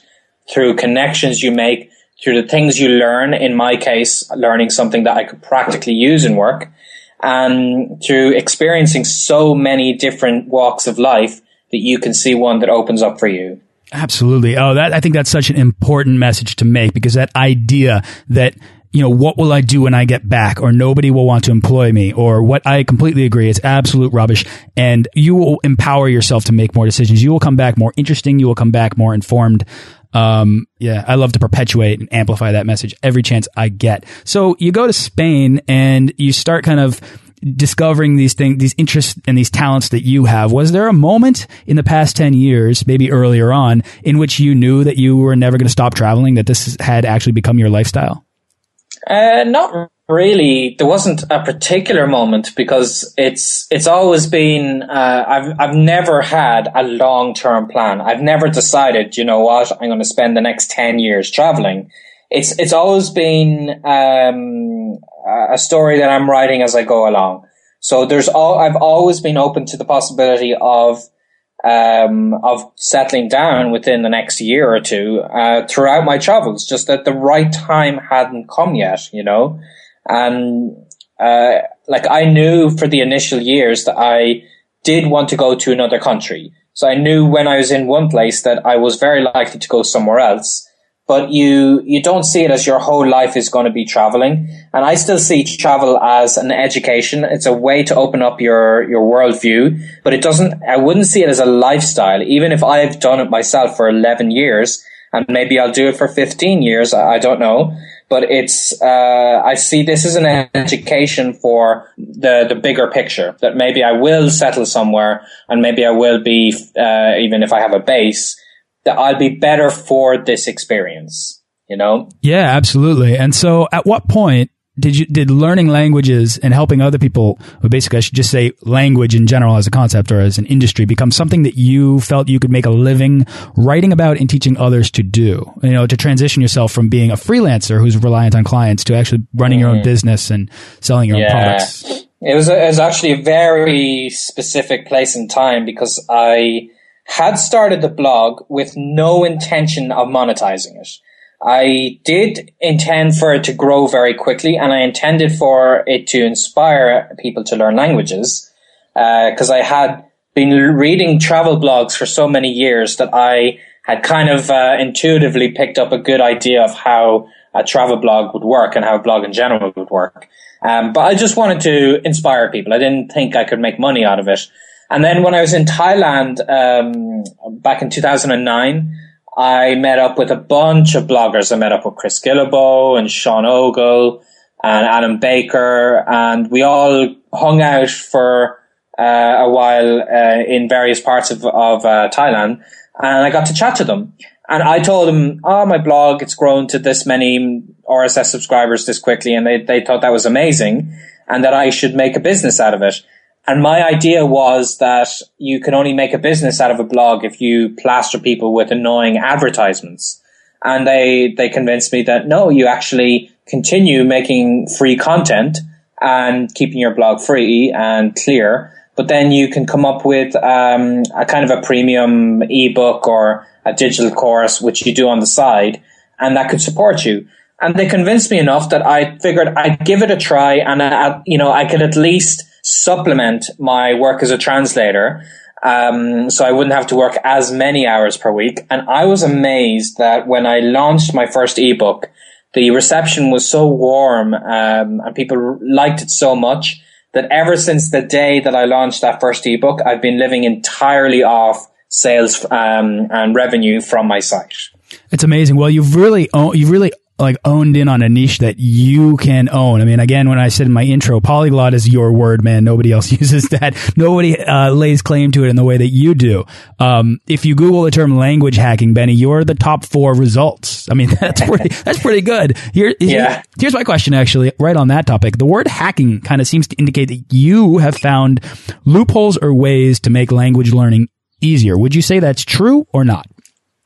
through 0.52 0.76
connections 0.76 1.42
you 1.42 1.50
make, 1.50 1.90
through 2.22 2.40
the 2.40 2.48
things 2.48 2.78
you 2.78 2.88
learn. 2.88 3.34
In 3.34 3.54
my 3.54 3.76
case, 3.76 4.28
learning 4.34 4.70
something 4.70 5.04
that 5.04 5.16
I 5.16 5.24
could 5.24 5.42
practically 5.42 5.94
use 5.94 6.24
in 6.24 6.36
work, 6.36 6.70
and 7.22 8.02
through 8.06 8.36
experiencing 8.36 9.04
so 9.04 9.54
many 9.54 9.92
different 9.94 10.48
walks 10.48 10.86
of 10.86 10.98
life 10.98 11.40
that 11.72 11.78
you 11.78 11.98
can 11.98 12.14
see 12.14 12.34
one 12.34 12.60
that 12.60 12.68
opens 12.68 13.02
up 13.02 13.18
for 13.18 13.26
you. 13.26 13.60
Absolutely. 13.92 14.56
Oh, 14.56 14.74
that 14.74 14.92
I 14.92 15.00
think 15.00 15.14
that's 15.14 15.30
such 15.30 15.48
an 15.50 15.56
important 15.56 16.18
message 16.18 16.56
to 16.56 16.64
make 16.64 16.92
because 16.92 17.14
that 17.14 17.34
idea 17.36 18.02
that 18.28 18.54
you 18.96 19.02
know, 19.02 19.10
what 19.10 19.36
will 19.36 19.52
I 19.52 19.60
do 19.60 19.82
when 19.82 19.92
I 19.92 20.06
get 20.06 20.26
back? 20.26 20.62
Or 20.62 20.72
nobody 20.72 21.10
will 21.10 21.26
want 21.26 21.44
to 21.44 21.50
employ 21.50 21.92
me. 21.92 22.14
Or 22.14 22.42
what 22.42 22.66
I 22.66 22.82
completely 22.82 23.26
agree. 23.26 23.50
It's 23.50 23.60
absolute 23.62 24.10
rubbish. 24.10 24.46
And 24.74 25.06
you 25.14 25.34
will 25.34 25.60
empower 25.64 26.08
yourself 26.08 26.46
to 26.46 26.52
make 26.52 26.74
more 26.74 26.86
decisions. 26.86 27.22
You 27.22 27.30
will 27.30 27.38
come 27.38 27.56
back 27.56 27.76
more 27.76 27.92
interesting. 27.98 28.38
You 28.38 28.46
will 28.46 28.54
come 28.54 28.70
back 28.70 28.96
more 28.96 29.12
informed. 29.12 29.66
Um, 30.12 30.66
yeah, 30.78 31.04
I 31.06 31.16
love 31.16 31.32
to 31.32 31.38
perpetuate 31.38 32.00
and 32.00 32.12
amplify 32.12 32.52
that 32.52 32.66
message 32.66 32.94
every 33.02 33.22
chance 33.22 33.48
I 33.56 33.68
get. 33.68 34.04
So 34.24 34.56
you 34.58 34.72
go 34.72 34.86
to 34.86 34.92
Spain 34.92 35.60
and 35.68 36.12
you 36.16 36.32
start 36.32 36.64
kind 36.64 36.80
of 36.80 37.00
discovering 37.42 38.16
these 38.16 38.34
things, 38.34 38.58
these 38.58 38.74
interests 38.78 39.20
and 39.26 39.36
these 39.36 39.50
talents 39.50 39.90
that 39.90 40.04
you 40.04 40.24
have. 40.24 40.52
Was 40.52 40.72
there 40.72 40.88
a 40.88 40.92
moment 40.92 41.46
in 41.66 41.76
the 41.76 41.82
past 41.84 42.16
10 42.16 42.32
years, 42.34 42.86
maybe 42.86 43.10
earlier 43.12 43.52
on, 43.52 43.82
in 44.02 44.18
which 44.18 44.40
you 44.40 44.54
knew 44.54 44.84
that 44.84 44.96
you 44.96 45.16
were 45.16 45.36
never 45.36 45.58
going 45.58 45.66
to 45.66 45.72
stop 45.72 45.94
traveling, 45.94 46.34
that 46.34 46.46
this 46.46 46.76
had 46.80 47.04
actually 47.04 47.32
become 47.32 47.58
your 47.58 47.68
lifestyle? 47.68 48.24
Uh, 49.06 49.44
not 49.44 49.90
really. 50.08 50.76
There 50.78 50.86
wasn't 50.86 51.24
a 51.30 51.42
particular 51.42 52.06
moment 52.06 52.54
because 52.56 53.12
it's 53.16 53.66
it's 53.70 53.86
always 53.86 54.26
been. 54.26 54.82
Uh, 54.82 55.24
I've 55.26 55.60
I've 55.60 55.74
never 55.74 56.22
had 56.22 56.70
a 56.74 56.82
long 56.82 57.34
term 57.34 57.68
plan. 57.68 58.00
I've 58.00 58.22
never 58.22 58.48
decided. 58.48 59.16
You 59.16 59.24
know 59.24 59.40
what? 59.40 59.72
I'm 59.72 59.88
going 59.88 59.98
to 59.98 60.04
spend 60.04 60.36
the 60.36 60.40
next 60.40 60.70
ten 60.70 60.98
years 60.98 61.30
traveling. 61.30 61.90
It's 62.30 62.58
it's 62.58 62.72
always 62.72 63.10
been 63.10 63.80
um, 63.84 64.98
a 65.52 65.58
story 65.58 65.98
that 65.98 66.10
I'm 66.10 66.28
writing 66.28 66.62
as 66.62 66.74
I 66.74 66.82
go 66.82 67.08
along. 67.08 67.46
So 67.80 68.06
there's 68.06 68.28
all. 68.28 68.58
I've 68.58 68.76
always 68.76 69.20
been 69.20 69.36
open 69.36 69.66
to 69.66 69.76
the 69.76 69.84
possibility 69.84 70.54
of 70.60 71.02
um, 71.64 72.34
of 72.44 72.70
settling 72.76 73.28
down 73.28 73.70
within 73.70 74.02
the 74.02 74.08
next 74.08 74.40
year 74.40 74.72
or 74.72 74.80
two 74.80 75.20
uh, 75.20 75.66
throughout 75.66 76.04
my 76.04 76.18
travels. 76.18 76.66
Just 76.66 76.86
that 76.86 77.04
the 77.04 77.12
right 77.12 77.52
time 77.52 77.98
hadn't 77.98 78.48
come 78.48 78.74
yet, 78.74 79.00
you 79.12 79.22
know, 79.22 79.60
and 80.08 80.76
uh, 81.18 81.58
like 81.88 82.08
I 82.08 82.24
knew 82.24 82.70
for 82.76 82.86
the 82.86 83.00
initial 83.00 83.40
years 83.40 83.84
that 83.84 83.96
I 83.96 84.42
did 84.84 85.08
want 85.08 85.28
to 85.30 85.36
go 85.36 85.54
to 85.54 85.72
another 85.72 85.98
country. 85.98 86.52
So 86.74 86.86
I 86.86 86.94
knew 86.94 87.26
when 87.26 87.48
I 87.48 87.56
was 87.56 87.70
in 87.70 87.86
one 87.86 88.08
place 88.08 88.42
that 88.42 88.64
I 88.66 88.76
was 88.76 88.96
very 88.96 89.22
likely 89.22 89.58
to 89.58 89.68
go 89.68 89.82
somewhere 89.82 90.18
else. 90.18 90.68
But 91.08 91.30
you, 91.30 91.82
you 91.84 92.02
don't 92.02 92.24
see 92.24 92.42
it 92.42 92.50
as 92.50 92.66
your 92.66 92.80
whole 92.80 93.08
life 93.08 93.36
is 93.36 93.48
going 93.48 93.66
to 93.66 93.72
be 93.72 93.84
traveling. 93.84 94.48
And 94.74 94.84
I 94.84 94.96
still 94.96 95.18
see 95.18 95.44
travel 95.44 95.98
as 96.00 96.36
an 96.36 96.50
education. 96.50 97.24
It's 97.24 97.46
a 97.46 97.52
way 97.52 97.84
to 97.84 97.94
open 97.94 98.22
up 98.22 98.40
your, 98.40 98.88
your 98.88 99.02
worldview, 99.02 99.80
but 100.02 100.12
it 100.12 100.20
doesn't, 100.20 100.62
I 100.64 100.76
wouldn't 100.76 101.06
see 101.06 101.22
it 101.22 101.28
as 101.28 101.38
a 101.38 101.46
lifestyle. 101.46 102.22
Even 102.22 102.50
if 102.50 102.64
I've 102.64 102.98
done 102.98 103.20
it 103.20 103.30
myself 103.30 103.76
for 103.76 103.88
11 103.88 104.32
years 104.32 104.84
and 105.12 105.24
maybe 105.28 105.60
I'll 105.60 105.72
do 105.72 105.88
it 105.88 105.96
for 105.96 106.08
15 106.08 106.60
years, 106.60 106.92
I, 106.92 107.14
I 107.14 107.18
don't 107.20 107.38
know 107.38 107.76
but 108.08 108.24
it's 108.24 108.80
uh, 108.80 109.42
I 109.44 109.54
see 109.54 109.82
this 109.82 110.04
as 110.04 110.16
an 110.16 110.26
education 110.54 111.34
for 111.34 111.92
the 111.96 112.46
the 112.48 112.54
bigger 112.54 112.90
picture 112.90 113.36
that 113.40 113.56
maybe 113.56 113.82
I 113.82 113.92
will 113.92 114.30
settle 114.30 114.66
somewhere 114.66 115.26
and 115.48 115.60
maybe 115.60 115.84
I 115.84 115.90
will 115.90 116.22
be 116.22 116.54
uh, 116.78 117.18
even 117.18 117.42
if 117.42 117.52
I 117.52 117.60
have 117.60 117.74
a 117.74 117.80
base 117.80 118.40
that 118.84 118.98
I'll 118.98 119.18
be 119.18 119.30
better 119.30 119.70
for 119.70 120.18
this 120.18 120.46
experience 120.46 121.42
you 121.68 121.76
know? 121.76 122.08
Yeah 122.22 122.56
absolutely. 122.56 123.16
And 123.16 123.34
so 123.34 123.68
at 123.72 123.86
what 123.86 124.08
point 124.08 124.50
did 124.78 124.96
you 124.96 125.06
did 125.06 125.30
learning 125.30 125.68
languages 125.68 126.38
and 126.38 126.52
helping 126.52 126.80
other 126.80 126.98
people 126.98 127.38
or 127.62 127.68
basically 127.68 127.98
I 127.98 128.00
should 128.00 128.14
just 128.14 128.30
say 128.30 128.52
language 128.62 129.14
in 129.14 129.26
general 129.26 129.56
as 129.56 129.66
a 129.66 129.70
concept 129.70 130.12
or 130.12 130.20
as 130.20 130.38
an 130.38 130.46
industry 130.46 130.84
become 130.84 131.10
something 131.10 131.42
that 131.44 131.56
you 131.56 132.00
felt 132.00 132.28
you 132.28 132.38
could 132.38 132.50
make 132.50 132.66
a 132.66 132.70
living 132.70 133.26
writing 133.56 133.92
about 133.92 134.18
and 134.18 134.28
teaching 134.28 134.56
others 134.56 134.90
to 134.92 135.02
do 135.02 135.52
you 135.62 135.70
know 135.70 135.86
to 135.86 135.96
transition 135.96 136.42
yourself 136.42 136.72
from 136.72 136.88
being 136.88 137.10
a 137.10 137.16
freelancer 137.16 137.80
who's 137.80 137.96
reliant 137.96 138.34
on 138.34 138.44
clients 138.44 138.84
to 138.84 138.94
actually 138.94 139.26
running 139.34 139.58
mm. 139.58 139.62
your 139.62 139.70
own 139.70 139.78
mm. 139.78 139.84
business 139.84 140.30
and 140.30 140.50
selling 140.80 141.08
your 141.08 141.18
yeah. 141.18 141.26
own 141.26 141.30
products 141.32 142.06
it 142.22 142.34
was, 142.34 142.48
a, 142.48 142.64
it 142.64 142.66
was 142.68 142.78
actually 142.78 143.12
a 143.12 143.22
very 143.22 144.08
specific 144.10 144.86
place 144.86 145.14
and 145.16 145.30
time 145.30 145.66
because 145.66 146.04
I 146.08 146.70
had 147.04 147.36
started 147.36 147.82
the 147.82 147.88
blog 147.88 148.44
with 148.48 148.72
no 148.74 149.24
intention 149.24 149.92
of 149.92 150.08
monetizing 150.08 150.80
it 150.80 150.88
I 151.46 152.00
did 152.04 152.52
intend 152.60 153.16
for 153.16 153.32
it 153.32 153.44
to 153.44 153.52
grow 153.52 153.86
very 153.86 154.14
quickly 154.14 154.56
and 154.56 154.72
I 154.72 154.80
intended 154.80 155.32
for 155.32 155.84
it 155.86 156.08
to 156.08 156.24
inspire 156.24 157.14
people 157.20 157.44
to 157.44 157.56
learn 157.56 157.76
languages 157.76 158.50
because 158.94 159.50
uh, 159.50 159.54
I 159.54 159.62
had 159.62 160.04
been 160.34 160.50
reading 160.50 161.20
travel 161.20 161.56
blogs 161.56 161.96
for 161.96 162.04
so 162.04 162.26
many 162.28 162.48
years 162.48 162.96
that 162.96 163.10
I 163.12 163.60
had 163.84 164.02
kind 164.02 164.28
of 164.28 164.50
uh, 164.50 164.76
intuitively 164.80 165.52
picked 165.52 165.78
up 165.78 165.92
a 165.92 165.98
good 165.98 166.20
idea 166.20 166.64
of 166.64 166.74
how 166.74 167.28
a 167.54 167.62
travel 167.62 167.96
blog 167.96 168.34
would 168.34 168.42
work 168.42 168.74
and 168.74 168.84
how 168.84 168.96
a 168.96 169.02
blog 169.02 169.24
in 169.24 169.32
general 169.32 169.72
would 169.76 169.88
work. 169.88 170.26
Um, 170.62 170.92
but 170.92 171.02
I 171.02 171.14
just 171.14 171.36
wanted 171.36 171.60
to 171.60 172.04
inspire 172.04 172.50
people. 172.50 172.74
I 172.74 172.78
didn't 172.78 173.12
think 173.12 173.36
I 173.36 173.44
could 173.44 173.60
make 173.60 173.78
money 173.78 174.04
out 174.04 174.18
of 174.18 174.26
it. 174.26 174.40
And 174.90 175.04
then 175.04 175.22
when 175.22 175.34
I 175.34 175.42
was 175.42 175.54
in 175.54 175.64
Thailand 175.64 176.40
um, 176.48 177.60
back 177.60 177.82
in 177.82 177.90
2009, 177.90 179.05
I 179.36 179.74
met 179.74 179.98
up 179.98 180.16
with 180.16 180.30
a 180.30 180.36
bunch 180.36 180.94
of 180.94 181.04
bloggers. 181.04 181.52
I 181.52 181.56
met 181.56 181.72
up 181.72 181.84
with 181.84 181.96
Chris 181.96 182.20
Guillebeau 182.20 182.98
and 182.98 183.10
Sean 183.10 183.44
Ogle 183.44 184.22
and 184.62 184.86
Adam 184.86 185.18
Baker, 185.18 186.04
and 186.08 186.50
we 186.50 186.62
all 186.62 187.14
hung 187.32 187.60
out 187.60 187.90
for 187.90 188.58
uh, 188.98 189.02
a 189.02 189.50
while 189.50 190.00
uh, 190.00 190.42
in 190.46 190.68
various 190.68 191.00
parts 191.00 191.30
of, 191.30 191.44
of 191.44 191.84
uh, 191.84 192.08
Thailand, 192.12 192.62
and 192.98 193.26
I 193.26 193.30
got 193.30 193.46
to 193.46 193.54
chat 193.54 193.76
to 193.76 193.84
them. 193.84 194.14
And 194.48 194.62
I 194.62 194.78
told 194.78 195.08
them, 195.08 195.40
"Oh, 195.44 195.66
my 195.66 195.78
blog 195.78 196.22
it's 196.22 196.34
grown 196.34 196.66
to 196.68 196.78
this 196.78 197.04
many 197.04 197.62
RSS 197.88 198.26
subscribers 198.26 198.86
this 198.86 198.98
quickly," 198.98 199.34
and 199.34 199.46
they 199.46 199.62
they 199.62 199.84
thought 199.84 200.00
that 200.00 200.12
was 200.12 200.24
amazing, 200.24 200.96
and 201.28 201.44
that 201.44 201.52
I 201.52 201.70
should 201.70 201.94
make 201.94 202.16
a 202.16 202.20
business 202.20 202.58
out 202.58 202.72
of 202.72 202.80
it. 202.82 203.02
And 203.46 203.62
my 203.62 203.86
idea 203.86 204.26
was 204.26 204.78
that 204.78 205.08
you 205.38 205.60
can 205.60 205.72
only 205.72 205.92
make 205.92 206.12
a 206.12 206.18
business 206.18 206.60
out 206.60 206.72
of 206.72 206.80
a 206.80 206.84
blog 206.84 207.24
if 207.24 207.40
you 207.40 207.74
plaster 207.76 208.18
people 208.18 208.52
with 208.52 208.72
annoying 208.72 209.18
advertisements. 209.18 210.20
And 210.64 210.86
they, 210.86 211.32
they 211.36 211.48
convinced 211.48 211.92
me 211.92 212.02
that 212.02 212.26
no, 212.26 212.50
you 212.50 212.66
actually 212.66 213.30
continue 213.46 214.04
making 214.04 214.68
free 214.68 214.96
content 214.96 215.58
and 216.00 216.52
keeping 216.54 216.78
your 216.78 216.94
blog 216.94 217.20
free 217.20 217.72
and 217.72 218.16
clear. 218.16 218.72
But 218.96 219.08
then 219.08 219.30
you 219.30 219.48
can 219.48 219.66
come 219.66 219.84
up 219.84 220.04
with 220.04 220.34
um, 220.36 221.04
a 221.14 221.24
kind 221.24 221.48
of 221.48 221.56
a 221.56 221.62
premium 221.62 222.42
ebook 222.42 223.06
or 223.06 223.46
a 223.64 223.72
digital 223.72 224.10
course, 224.10 224.60
which 224.60 224.86
you 224.86 224.94
do 224.94 225.08
on 225.08 225.20
the 225.20 225.26
side, 225.26 225.82
and 226.18 226.36
that 226.36 226.50
could 226.50 226.62
support 226.62 227.04
you. 227.04 227.28
And 227.60 227.74
they 227.74 227.88
convinced 227.88 228.30
me 228.30 228.38
enough 228.38 228.70
that 228.70 228.84
I 228.86 229.18
figured 229.18 229.48
I'd 229.48 229.84
give 229.84 230.02
it 230.02 230.10
a 230.10 230.16
try, 230.16 230.56
and 230.56 230.82
I, 230.82 231.20
you 231.26 231.36
know 231.36 231.52
I 231.52 231.66
could 231.66 231.82
at 231.82 231.96
least 231.96 232.44
supplement 232.66 233.44
my 233.60 233.94
work 233.94 234.24
as 234.24 234.32
a 234.32 234.38
translator. 234.38 235.22
Um, 235.62 236.28
so 236.30 236.44
I 236.44 236.50
wouldn't 236.50 236.74
have 236.74 236.88
to 236.88 236.96
work 236.96 237.16
as 237.22 237.52
many 237.52 237.86
hours 237.86 238.16
per 238.16 238.32
week. 238.32 238.66
And 238.68 238.82
I 238.88 239.04
was 239.04 239.22
amazed 239.22 239.98
that 239.98 240.26
when 240.26 240.46
I 240.46 240.58
launched 240.58 241.14
my 241.14 241.26
first 241.26 241.58
ebook, 241.60 242.10
the 242.54 242.70
reception 242.70 243.30
was 243.30 243.48
so 243.48 243.68
warm 243.68 244.34
um, 244.34 245.00
and 245.00 245.14
people 245.14 245.58
liked 245.62 246.02
it 246.02 246.10
so 246.10 246.34
much 246.34 246.82
that 247.14 247.30
ever 247.30 247.56
since 247.56 247.90
the 247.90 248.02
day 248.02 248.40
that 248.40 248.56
I 248.56 248.64
launched 248.64 249.00
that 249.02 249.20
first 249.20 249.46
ebook, 249.46 249.80
I've 249.86 250.02
been 250.02 250.18
living 250.18 250.42
entirely 250.42 251.22
off 251.22 251.68
sales 251.88 252.44
um, 252.50 253.06
and 253.10 253.34
revenue 253.34 253.80
from 253.80 254.08
my 254.08 254.18
site. 254.18 254.56
It's 255.12 255.22
amazing. 255.22 255.56
Well, 255.56 255.70
you've 255.70 255.94
really 255.94 256.28
you've 256.34 256.70
really 256.70 256.92
like 257.18 257.36
owned 257.44 257.76
in 257.76 257.88
on 257.88 258.02
a 258.02 258.08
niche 258.08 258.38
that 258.38 258.58
you 258.58 259.16
can 259.16 259.48
own. 259.48 259.80
I 259.80 259.84
mean, 259.84 260.00
again, 260.00 260.28
when 260.28 260.38
I 260.38 260.48
said 260.48 260.66
in 260.66 260.72
my 260.72 260.82
intro, 260.82 261.20
polyglot 261.20 261.72
is 261.72 261.88
your 261.88 262.12
word, 262.12 262.44
man. 262.44 262.64
Nobody 262.64 262.92
else 262.92 263.10
uses 263.20 263.48
that. 263.48 263.74
Nobody 263.96 264.38
uh, 264.38 264.70
lays 264.70 265.02
claim 265.02 265.32
to 265.32 265.44
it 265.44 265.48
in 265.48 265.56
the 265.56 265.64
way 265.64 265.76
that 265.76 265.88
you 265.88 266.14
do. 266.14 266.44
Um, 266.78 267.20
if 267.26 267.44
you 267.44 267.54
Google 267.54 267.82
the 267.82 267.90
term 267.90 268.16
language 268.16 268.56
hacking, 268.56 268.92
Benny, 268.92 269.14
you're 269.14 269.44
the 269.44 269.54
top 269.54 269.84
four 269.84 270.14
results. 270.14 270.88
I 270.90 270.94
mean, 270.94 271.08
that's 271.20 271.40
pretty, 271.40 271.68
that's 271.68 272.00
pretty 272.00 272.20
good. 272.20 272.58
Here, 272.74 272.94
yeah. 273.00 273.42
here's 273.58 273.74
my 273.74 273.84
question 273.84 274.12
actually, 274.12 274.52
right 274.58 274.76
on 274.76 274.88
that 274.88 275.06
topic. 275.06 275.38
The 275.38 275.46
word 275.46 275.68
hacking 275.68 276.20
kind 276.20 276.40
of 276.40 276.46
seems 276.46 276.66
to 276.68 276.76
indicate 276.76 277.06
that 277.06 277.24
you 277.32 277.78
have 277.78 277.96
found 277.96 278.44
loopholes 278.84 279.36
or 279.38 279.54
ways 279.54 280.00
to 280.00 280.10
make 280.10 280.32
language 280.32 280.72
learning 280.72 281.08
easier. 281.40 281.78
Would 281.78 281.94
you 281.94 282.02
say 282.02 282.18
that's 282.18 282.44
true 282.44 282.86
or 282.92 283.04
not? 283.04 283.26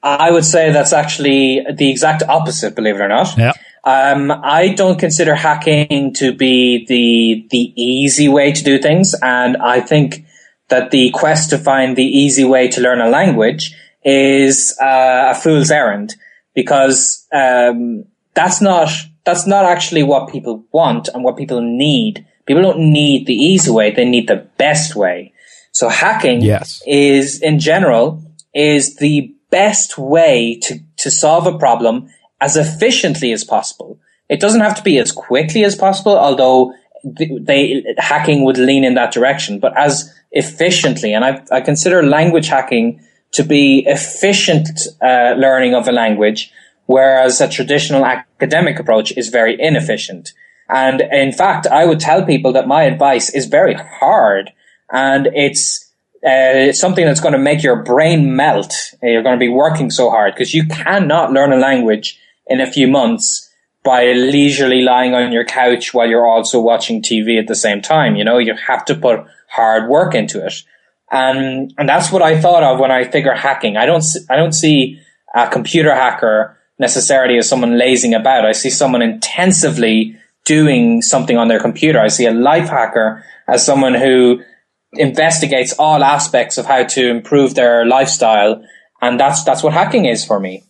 I 0.03 0.31
would 0.31 0.45
say 0.45 0.73
that's 0.73 0.93
actually 0.93 1.65
the 1.73 1.91
exact 1.91 2.23
opposite, 2.23 2.75
believe 2.75 2.97
it 2.97 3.01
or 3.01 3.09
not. 3.09 3.37
Yeah. 3.37 3.53
Um, 3.85 4.31
I 4.31 4.75
don't 4.75 4.99
consider 4.99 5.35
hacking 5.35 6.13
to 6.15 6.33
be 6.33 6.85
the 6.87 7.47
the 7.51 7.73
easy 7.81 8.29
way 8.29 8.53
to 8.53 8.63
do 8.63 8.79
things, 8.79 9.15
and 9.23 9.57
I 9.57 9.81
think 9.81 10.27
that 10.69 10.91
the 10.91 11.11
quest 11.11 11.51
to 11.51 11.59
find 11.59 11.97
the 11.97 12.05
easy 12.05 12.45
way 12.45 12.69
to 12.69 12.81
learn 12.81 13.01
a 13.01 13.09
language 13.09 13.75
is 14.05 14.77
uh, 14.81 15.29
a 15.31 15.35
fool's 15.35 15.71
errand 15.71 16.15
because 16.55 17.27
um, 17.33 18.05
that's 18.35 18.61
not 18.61 18.91
that's 19.25 19.47
not 19.47 19.65
actually 19.65 20.03
what 20.03 20.31
people 20.31 20.65
want 20.73 21.09
and 21.09 21.25
what 21.25 21.37
people 21.37 21.61
need. 21.61 22.27
People 22.47 22.63
don't 22.63 22.93
need 22.93 23.27
the 23.27 23.35
easy 23.35 23.71
way; 23.71 23.91
they 23.91 24.05
need 24.05 24.29
the 24.29 24.47
best 24.59 24.95
way. 24.95 25.33
So 25.73 25.89
hacking 25.89 26.43
yes. 26.43 26.83
is, 26.87 27.41
in 27.41 27.61
general, 27.61 28.23
is 28.55 28.97
the 28.97 29.35
best 29.51 29.99
way 29.99 30.59
to, 30.63 30.79
to 30.99 31.11
solve 31.11 31.47
a 31.47 31.59
problem 31.59 32.09
as 32.41 32.57
efficiently 32.57 33.33
as 33.33 33.45
possible. 33.45 33.99
It 34.29 34.41
doesn't 34.41 34.61
have 34.61 34.77
to 34.77 34.83
be 34.83 34.99
as 34.99 35.13
quickly 35.13 35.65
as 35.65 35.75
possible, 35.75 36.17
although 36.17 36.73
they, 37.05 37.85
hacking 37.99 38.45
would 38.45 38.59
lean 38.59 38.85
in 38.85 38.95
that 38.95 39.13
direction, 39.13 39.59
but 39.59 39.77
as 39.77 40.13
efficiently. 40.33 41.13
And 41.13 41.25
I, 41.25 41.43
I 41.51 41.61
consider 41.61 42.03
language 42.03 42.49
hacking 42.49 43.01
to 43.33 43.43
be 43.43 43.85
efficient 43.87 44.69
uh, 45.03 45.35
learning 45.37 45.75
of 45.75 45.89
a 45.89 45.93
language, 45.93 46.53
whereas 46.87 47.41
a 47.41 47.49
traditional 47.49 48.05
academic 48.05 48.79
approach 48.79 49.13
is 49.17 49.29
very 49.29 49.61
inefficient. 49.61 50.33
And 50.69 51.01
in 51.01 51.33
fact, 51.33 51.67
I 51.67 51.85
would 51.85 52.01
tell 52.01 52.25
people 52.25 52.53
that 52.53 52.69
my 52.69 52.85
advice 52.85 53.35
is 53.35 53.47
very 53.47 53.75
hard 53.75 54.53
and 54.93 55.29
it's 55.35 55.90
uh, 56.23 56.69
it's 56.69 56.81
something 56.81 57.07
that's 57.07 57.21
going 57.21 57.33
to 57.33 57.39
make 57.39 57.63
your 57.63 57.83
brain 57.83 58.37
melt. 58.37 58.75
You're 59.03 59.23
going 59.23 59.39
to 59.39 59.41
be 59.41 59.49
working 59.49 59.91
so 59.91 60.11
hard 60.11 60.35
because 60.35 60.53
you 60.53 60.67
cannot 60.67 61.33
learn 61.33 61.53
a 61.53 61.57
language 61.57 62.19
in 62.47 62.61
a 62.61 62.71
few 62.71 62.89
months 62.89 63.51
by 63.83 64.13
leisurely 64.13 64.83
lying 64.83 65.15
on 65.15 65.33
your 65.33 65.47
couch 65.47 65.95
while 65.95 66.07
you're 66.07 66.27
also 66.27 66.61
watching 66.61 67.01
TV 67.01 67.39
at 67.39 67.47
the 67.47 67.55
same 67.55 67.81
time. 67.81 68.17
You 68.17 68.25
know, 68.25 68.37
you 68.37 68.55
have 68.55 68.85
to 68.87 68.95
put 68.95 69.25
hard 69.49 69.89
work 69.89 70.15
into 70.15 70.45
it. 70.45 70.63
And, 71.11 71.73
and 71.79 71.89
that's 71.89 72.13
what 72.13 72.21
I 72.21 72.39
thought 72.39 72.63
of 72.63 72.79
when 72.79 72.91
I 72.91 73.05
figure 73.05 73.35
hacking. 73.35 73.79
I 73.79 73.87
don't, 73.87 74.05
I 74.29 74.37
don't 74.37 74.53
see 74.53 75.01
a 75.35 75.49
computer 75.49 75.95
hacker 75.95 76.59
necessarily 76.79 77.39
as 77.39 77.49
someone 77.49 77.79
lazing 77.79 78.13
about. 78.13 78.45
I 78.45 78.53
see 78.53 78.71
someone 78.71 79.01
intensively 79.01 80.19
doing 80.45 81.01
something 81.01 81.39
on 81.39 81.49
their 81.49 81.61
computer. 81.61 81.99
I 81.99 82.09
see 82.09 82.27
a 82.27 82.33
life 82.33 82.69
hacker 82.69 83.25
as 83.49 83.65
someone 83.65 83.95
who 83.95 84.43
investigates 84.93 85.73
all 85.79 86.03
aspects 86.03 86.59
of 86.59 86.67
how 86.67 86.85
to 86.85 87.09
improve 87.09 87.55
their 87.55 87.87
lifestyle. 87.87 88.65
And 89.01 89.19
that's, 89.19 89.45
that's 89.45 89.63
what 89.63 89.73
hacking 89.73 90.07
is 90.07 90.25
for 90.25 90.41
me. 90.41 90.65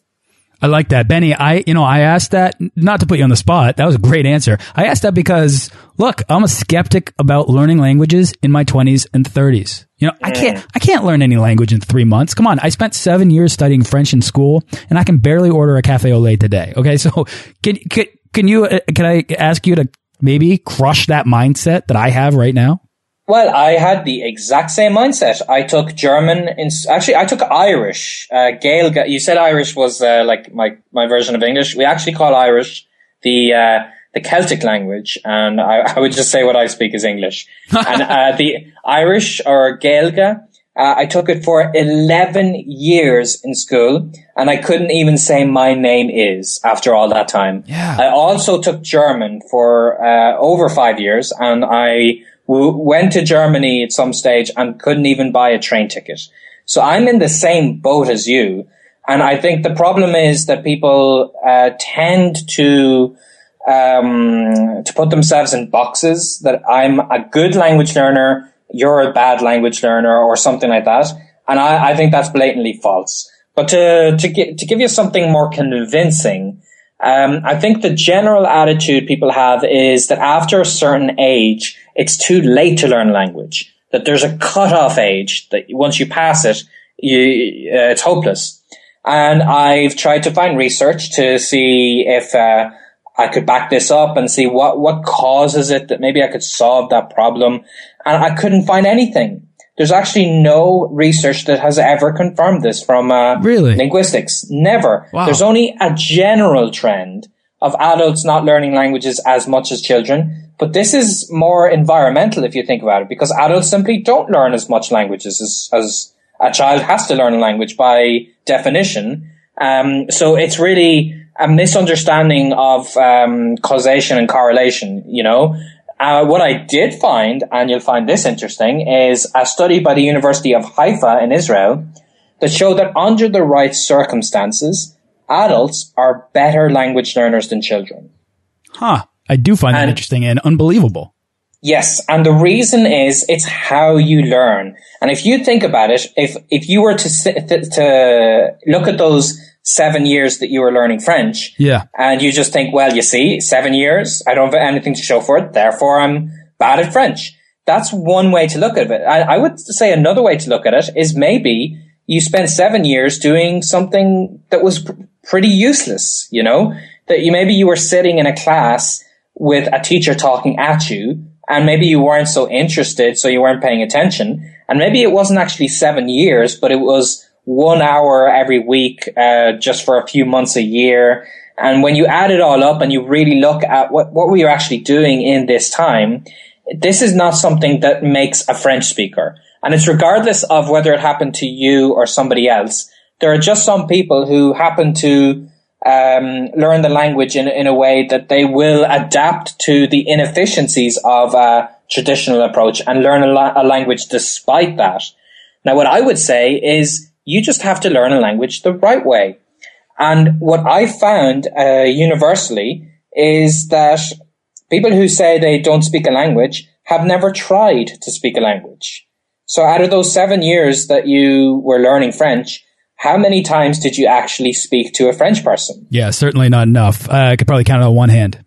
I 0.62 0.66
like 0.66 0.90
that. 0.90 1.08
Benny, 1.08 1.34
I, 1.34 1.64
you 1.66 1.72
know, 1.72 1.84
I 1.84 2.00
asked 2.00 2.32
that 2.32 2.56
not 2.76 3.00
to 3.00 3.06
put 3.06 3.16
you 3.16 3.24
on 3.24 3.30
the 3.30 3.36
spot. 3.36 3.78
That 3.78 3.86
was 3.86 3.94
a 3.94 3.98
great 3.98 4.26
answer. 4.26 4.58
I 4.74 4.86
asked 4.86 5.02
that 5.02 5.14
because 5.14 5.70
look, 5.96 6.22
I'm 6.28 6.44
a 6.44 6.48
skeptic 6.48 7.14
about 7.18 7.48
learning 7.48 7.78
languages 7.78 8.34
in 8.42 8.50
my 8.50 8.64
20s 8.64 9.06
and 9.14 9.24
30s. 9.24 9.86
You 9.96 10.08
know, 10.08 10.14
I 10.22 10.32
can't, 10.32 10.66
I 10.74 10.78
can't 10.78 11.04
learn 11.04 11.22
any 11.22 11.36
language 11.36 11.72
in 11.72 11.80
three 11.80 12.04
months. 12.04 12.34
Come 12.34 12.46
on. 12.46 12.58
I 12.58 12.68
spent 12.68 12.94
seven 12.94 13.30
years 13.30 13.54
studying 13.54 13.82
French 13.82 14.12
in 14.12 14.20
school 14.20 14.62
and 14.90 14.98
I 14.98 15.04
can 15.04 15.18
barely 15.18 15.48
order 15.48 15.76
a 15.76 15.82
cafe 15.82 16.12
au 16.12 16.18
lait 16.18 16.40
today. 16.40 16.74
Okay. 16.76 16.96
So 17.00 17.24
can, 17.62 17.76
can, 17.76 18.06
can 18.34 18.46
you, 18.46 18.66
uh, 18.66 18.80
can 18.94 19.06
I 19.06 19.24
ask 19.38 19.66
you 19.66 19.74
to 19.76 19.88
maybe 20.20 20.58
crush 20.58 21.06
that 21.06 21.24
mindset 21.24 21.86
that 21.86 21.96
I 21.96 22.10
have 22.10 22.34
right 22.34 22.54
now? 22.54 22.82
Well, 23.30 23.54
I 23.54 23.72
had 23.78 24.04
the 24.04 24.24
exact 24.24 24.72
same 24.72 24.92
mindset. 24.92 25.40
I 25.48 25.62
took 25.62 25.94
German. 25.94 26.48
In, 26.58 26.68
actually, 26.88 27.14
I 27.14 27.26
took 27.26 27.42
Irish. 27.42 28.26
Uh, 28.28 28.50
Gael, 28.60 28.90
you 29.06 29.20
said 29.20 29.38
Irish 29.38 29.76
was 29.76 30.02
uh, 30.02 30.24
like 30.26 30.52
my, 30.52 30.76
my 30.90 31.06
version 31.06 31.36
of 31.36 31.42
English. 31.44 31.76
We 31.76 31.84
actually 31.84 32.14
call 32.14 32.34
Irish 32.34 32.88
the 33.22 33.54
uh, 33.54 33.78
the 34.14 34.20
Celtic 34.20 34.64
language, 34.64 35.16
and 35.24 35.60
I, 35.60 35.76
I, 35.96 36.00
would 36.00 36.10
just 36.10 36.32
say 36.32 36.42
what 36.42 36.56
I 36.56 36.66
speak 36.66 36.92
is 36.92 37.04
English. 37.04 37.46
and 37.70 38.02
uh, 38.02 38.36
the 38.36 38.66
Irish 38.84 39.40
or 39.46 39.78
Gaeilge, 39.78 40.18
uh, 40.18 40.94
I 40.96 41.06
took 41.06 41.28
it 41.28 41.44
for 41.44 41.70
eleven 41.72 42.56
years 42.66 43.40
in 43.44 43.54
school, 43.54 44.10
and 44.36 44.50
I 44.50 44.56
couldn't 44.56 44.90
even 44.90 45.16
say 45.18 45.44
my 45.44 45.74
name 45.74 46.10
is 46.10 46.60
after 46.64 46.96
all 46.96 47.08
that 47.10 47.28
time. 47.28 47.62
Yeah. 47.68 47.96
I 48.00 48.08
also 48.08 48.60
took 48.60 48.82
German 48.82 49.40
for 49.48 50.02
uh, 50.04 50.36
over 50.38 50.68
five 50.68 50.98
years, 50.98 51.32
and 51.38 51.64
I 51.64 52.24
went 52.50 53.12
to 53.12 53.22
Germany 53.22 53.84
at 53.84 53.92
some 53.92 54.12
stage 54.12 54.50
and 54.56 54.80
couldn't 54.80 55.06
even 55.06 55.30
buy 55.30 55.50
a 55.50 55.58
train 55.58 55.88
ticket. 55.88 56.20
So 56.64 56.80
I'm 56.80 57.08
in 57.08 57.18
the 57.18 57.28
same 57.28 57.78
boat 57.78 58.08
as 58.08 58.26
you. 58.26 58.68
And 59.06 59.22
I 59.22 59.36
think 59.36 59.62
the 59.62 59.74
problem 59.74 60.14
is 60.14 60.46
that 60.46 60.64
people 60.64 61.32
uh, 61.46 61.70
tend 61.78 62.36
to 62.50 63.16
um, 63.68 64.82
to 64.84 64.92
put 64.94 65.10
themselves 65.10 65.52
in 65.52 65.70
boxes 65.70 66.40
that 66.40 66.62
I'm 66.68 66.98
a 66.98 67.26
good 67.30 67.54
language 67.54 67.94
learner, 67.94 68.52
you're 68.70 69.00
a 69.00 69.12
bad 69.12 69.42
language 69.42 69.82
learner, 69.82 70.16
or 70.16 70.34
something 70.36 70.70
like 70.70 70.86
that. 70.86 71.06
And 71.46 71.60
I, 71.60 71.90
I 71.90 71.96
think 71.96 72.10
that's 72.10 72.30
blatantly 72.30 72.78
false. 72.82 73.30
But 73.54 73.68
to 73.68 74.16
to, 74.16 74.28
get, 74.28 74.58
to 74.58 74.66
give 74.66 74.80
you 74.80 74.88
something 74.88 75.30
more 75.30 75.50
convincing, 75.50 76.62
um, 77.02 77.40
I 77.44 77.58
think 77.58 77.80
the 77.80 77.94
general 77.94 78.46
attitude 78.46 79.06
people 79.06 79.32
have 79.32 79.64
is 79.64 80.08
that 80.08 80.18
after 80.18 80.60
a 80.60 80.66
certain 80.66 81.18
age, 81.18 81.78
it's 81.94 82.16
too 82.16 82.42
late 82.42 82.78
to 82.80 82.88
learn 82.88 83.12
language. 83.12 83.74
That 83.92 84.04
there's 84.04 84.22
a 84.22 84.36
cutoff 84.36 84.98
age 84.98 85.48
that 85.48 85.64
once 85.70 85.98
you 85.98 86.06
pass 86.06 86.44
it, 86.44 86.62
you, 86.98 87.70
uh, 87.72 87.90
it's 87.90 88.02
hopeless. 88.02 88.62
And 89.04 89.42
I've 89.42 89.96
tried 89.96 90.24
to 90.24 90.30
find 90.30 90.58
research 90.58 91.12
to 91.16 91.38
see 91.38 92.04
if 92.06 92.34
uh, 92.34 92.70
I 93.16 93.28
could 93.28 93.46
back 93.46 93.70
this 93.70 93.90
up 93.90 94.16
and 94.18 94.30
see 94.30 94.46
what 94.46 94.78
what 94.78 95.04
causes 95.04 95.70
it. 95.70 95.88
That 95.88 96.00
maybe 96.00 96.22
I 96.22 96.28
could 96.28 96.42
solve 96.42 96.90
that 96.90 97.14
problem, 97.14 97.64
and 98.04 98.22
I 98.22 98.34
couldn't 98.34 98.66
find 98.66 98.86
anything. 98.86 99.48
There's 99.80 99.92
actually 99.92 100.28
no 100.42 100.88
research 100.88 101.46
that 101.46 101.58
has 101.58 101.78
ever 101.78 102.12
confirmed 102.12 102.60
this 102.60 102.84
from 102.84 103.10
uh, 103.10 103.40
really 103.40 103.74
linguistics. 103.76 104.44
Never. 104.50 105.08
Wow. 105.10 105.24
There's 105.24 105.40
only 105.40 105.74
a 105.80 105.94
general 105.94 106.70
trend 106.70 107.28
of 107.62 107.74
adults 107.80 108.22
not 108.22 108.44
learning 108.44 108.74
languages 108.74 109.22
as 109.24 109.48
much 109.48 109.72
as 109.72 109.80
children. 109.80 110.52
But 110.58 110.74
this 110.74 110.92
is 110.92 111.32
more 111.32 111.66
environmental 111.66 112.44
if 112.44 112.54
you 112.54 112.62
think 112.62 112.82
about 112.82 113.00
it, 113.00 113.08
because 113.08 113.32
adults 113.32 113.70
simply 113.70 113.96
don't 114.02 114.30
learn 114.30 114.52
as 114.52 114.68
much 114.68 114.92
languages 114.92 115.40
as, 115.40 115.70
as 115.72 116.12
a 116.38 116.52
child 116.52 116.82
has 116.82 117.06
to 117.06 117.14
learn 117.14 117.32
a 117.32 117.38
language 117.38 117.78
by 117.78 118.26
definition. 118.44 119.30
Um, 119.58 120.10
so 120.10 120.36
it's 120.36 120.58
really 120.58 121.16
a 121.38 121.48
misunderstanding 121.48 122.52
of 122.52 122.94
um, 122.98 123.56
causation 123.56 124.18
and 124.18 124.28
correlation, 124.28 125.02
you 125.08 125.22
know. 125.22 125.56
Uh, 126.00 126.24
what 126.24 126.40
I 126.40 126.54
did 126.54 126.94
find, 126.94 127.44
and 127.52 127.68
you'll 127.68 127.78
find 127.78 128.08
this 128.08 128.24
interesting, 128.24 128.88
is 128.88 129.30
a 129.34 129.44
study 129.44 129.80
by 129.80 129.92
the 129.92 130.00
University 130.00 130.54
of 130.54 130.64
Haifa 130.64 131.22
in 131.22 131.30
Israel 131.30 131.86
that 132.40 132.50
showed 132.50 132.78
that 132.78 132.96
under 132.96 133.28
the 133.28 133.42
right 133.42 133.74
circumstances, 133.74 134.96
adults 135.28 135.92
are 135.98 136.26
better 136.32 136.70
language 136.70 137.14
learners 137.14 137.50
than 137.50 137.60
children. 137.60 138.08
Huh. 138.70 139.04
I 139.28 139.36
do 139.36 139.54
find 139.56 139.76
and, 139.76 139.82
that 139.82 139.88
interesting 139.90 140.24
and 140.24 140.38
unbelievable. 140.40 141.14
Yes, 141.62 142.02
and 142.08 142.24
the 142.24 142.32
reason 142.32 142.86
is 142.86 143.26
it's 143.28 143.44
how 143.44 143.96
you 143.98 144.22
learn. 144.22 144.76
And 145.02 145.10
if 145.10 145.26
you 145.26 145.44
think 145.44 145.62
about 145.62 145.90
it, 145.90 146.06
if 146.16 146.34
if 146.48 146.66
you 146.66 146.80
were 146.80 146.94
to 146.94 147.08
to 147.08 148.56
look 148.66 148.88
at 148.88 148.96
those 148.96 149.38
seven 149.74 150.06
years 150.06 150.38
that 150.38 150.50
you 150.50 150.60
were 150.60 150.72
learning 150.72 151.00
French. 151.00 151.54
Yeah. 151.58 151.84
And 151.96 152.20
you 152.20 152.32
just 152.32 152.52
think, 152.52 152.74
well, 152.74 152.94
you 152.94 153.02
see, 153.02 153.40
seven 153.40 153.74
years, 153.74 154.22
I 154.26 154.34
don't 154.34 154.52
have 154.52 154.54
anything 154.54 154.94
to 154.94 155.02
show 155.02 155.20
for 155.20 155.38
it. 155.38 155.52
Therefore, 155.52 156.00
I'm 156.00 156.32
bad 156.58 156.80
at 156.80 156.92
French. 156.92 157.36
That's 157.66 157.92
one 157.92 158.32
way 158.32 158.46
to 158.48 158.58
look 158.58 158.76
at 158.76 158.90
it. 158.90 159.02
I, 159.02 159.20
I 159.20 159.38
would 159.38 159.60
say 159.60 159.92
another 159.92 160.22
way 160.22 160.36
to 160.36 160.50
look 160.50 160.66
at 160.66 160.74
it 160.74 160.90
is 160.96 161.16
maybe 161.16 161.80
you 162.06 162.20
spent 162.20 162.48
seven 162.48 162.84
years 162.84 163.18
doing 163.18 163.62
something 163.62 164.42
that 164.50 164.62
was 164.62 164.80
pr- 164.80 164.92
pretty 165.24 165.48
useless, 165.48 166.28
you 166.30 166.42
know, 166.42 166.74
that 167.06 167.20
you, 167.20 167.30
maybe 167.30 167.54
you 167.54 167.66
were 167.66 167.76
sitting 167.76 168.18
in 168.18 168.26
a 168.26 168.36
class 168.36 169.04
with 169.34 169.68
a 169.72 169.80
teacher 169.80 170.14
talking 170.14 170.58
at 170.58 170.90
you 170.90 171.24
and 171.48 171.66
maybe 171.66 171.86
you 171.86 172.00
weren't 172.00 172.28
so 172.28 172.48
interested. 172.50 173.18
So 173.18 173.28
you 173.28 173.40
weren't 173.40 173.62
paying 173.62 173.82
attention. 173.82 174.54
And 174.68 174.78
maybe 174.78 175.02
it 175.02 175.12
wasn't 175.12 175.38
actually 175.38 175.68
seven 175.68 176.08
years, 176.08 176.56
but 176.56 176.72
it 176.72 176.80
was 176.80 177.28
one 177.50 177.82
hour 177.82 178.28
every 178.28 178.60
week, 178.60 179.08
uh, 179.16 179.52
just 179.52 179.84
for 179.84 179.98
a 179.98 180.06
few 180.06 180.24
months 180.24 180.54
a 180.54 180.62
year. 180.62 181.26
And 181.58 181.82
when 181.82 181.96
you 181.96 182.06
add 182.06 182.30
it 182.30 182.40
all 182.40 182.62
up 182.62 182.80
and 182.80 182.92
you 182.92 183.04
really 183.04 183.40
look 183.40 183.64
at 183.64 183.90
what, 183.90 184.12
what 184.12 184.28
were 184.28 184.36
you 184.36 184.46
actually 184.46 184.78
doing 184.78 185.20
in 185.20 185.46
this 185.46 185.68
time, 185.68 186.24
this 186.78 187.02
is 187.02 187.12
not 187.12 187.34
something 187.34 187.80
that 187.80 188.04
makes 188.04 188.48
a 188.48 188.54
French 188.54 188.84
speaker. 188.84 189.36
And 189.64 189.74
it's 189.74 189.88
regardless 189.88 190.44
of 190.44 190.70
whether 190.70 190.92
it 190.92 191.00
happened 191.00 191.34
to 191.36 191.46
you 191.46 191.92
or 191.92 192.06
somebody 192.06 192.48
else. 192.48 192.88
There 193.20 193.32
are 193.32 193.38
just 193.38 193.64
some 193.64 193.88
people 193.88 194.26
who 194.26 194.54
happen 194.54 194.94
to 194.94 195.48
um, 195.84 196.50
learn 196.56 196.82
the 196.82 196.88
language 196.88 197.34
in, 197.34 197.48
in 197.48 197.66
a 197.66 197.74
way 197.74 198.06
that 198.10 198.28
they 198.28 198.44
will 198.44 198.86
adapt 198.88 199.58
to 199.66 199.88
the 199.88 200.08
inefficiencies 200.08 200.98
of 201.04 201.34
a 201.34 201.68
traditional 201.90 202.42
approach 202.42 202.80
and 202.86 203.02
learn 203.02 203.24
a, 203.24 203.32
la- 203.32 203.60
a 203.60 203.64
language 203.64 204.06
despite 204.06 204.76
that. 204.76 205.02
Now, 205.64 205.74
what 205.74 205.88
I 205.88 206.00
would 206.00 206.18
say 206.18 206.54
is 206.54 207.09
you 207.30 207.42
just 207.42 207.62
have 207.62 207.80
to 207.80 207.90
learn 207.90 208.12
a 208.12 208.20
language 208.20 208.62
the 208.62 208.72
right 208.72 209.04
way. 209.04 209.38
And 209.98 210.40
what 210.40 210.66
I 210.66 210.86
found 210.86 211.46
uh, 211.56 211.82
universally 211.82 212.90
is 213.12 213.68
that 213.68 214.00
people 214.70 214.90
who 214.90 215.08
say 215.08 215.38
they 215.38 215.58
don't 215.58 215.82
speak 215.82 216.06
a 216.06 216.10
language 216.10 216.66
have 216.84 217.04
never 217.04 217.30
tried 217.30 217.88
to 218.02 218.10
speak 218.10 218.36
a 218.36 218.40
language. 218.40 219.06
So 219.46 219.62
out 219.62 219.80
of 219.80 219.90
those 219.90 220.12
seven 220.12 220.42
years 220.42 220.86
that 220.86 221.06
you 221.06 221.60
were 221.64 221.80
learning 221.80 222.12
French, 222.12 222.64
how 222.96 223.16
many 223.16 223.42
times 223.42 223.78
did 223.78 223.96
you 223.96 224.06
actually 224.06 224.52
speak 224.52 224.92
to 224.94 225.08
a 225.08 225.12
French 225.12 225.44
person? 225.44 225.86
Yeah, 225.90 226.10
certainly 226.10 226.48
not 226.48 226.68
enough. 226.68 227.08
Uh, 227.08 227.30
I 227.32 227.36
could 227.36 227.46
probably 227.46 227.64
count 227.64 227.82
it 227.82 227.86
on 227.86 227.94
one 227.94 228.10
hand. 228.10 228.44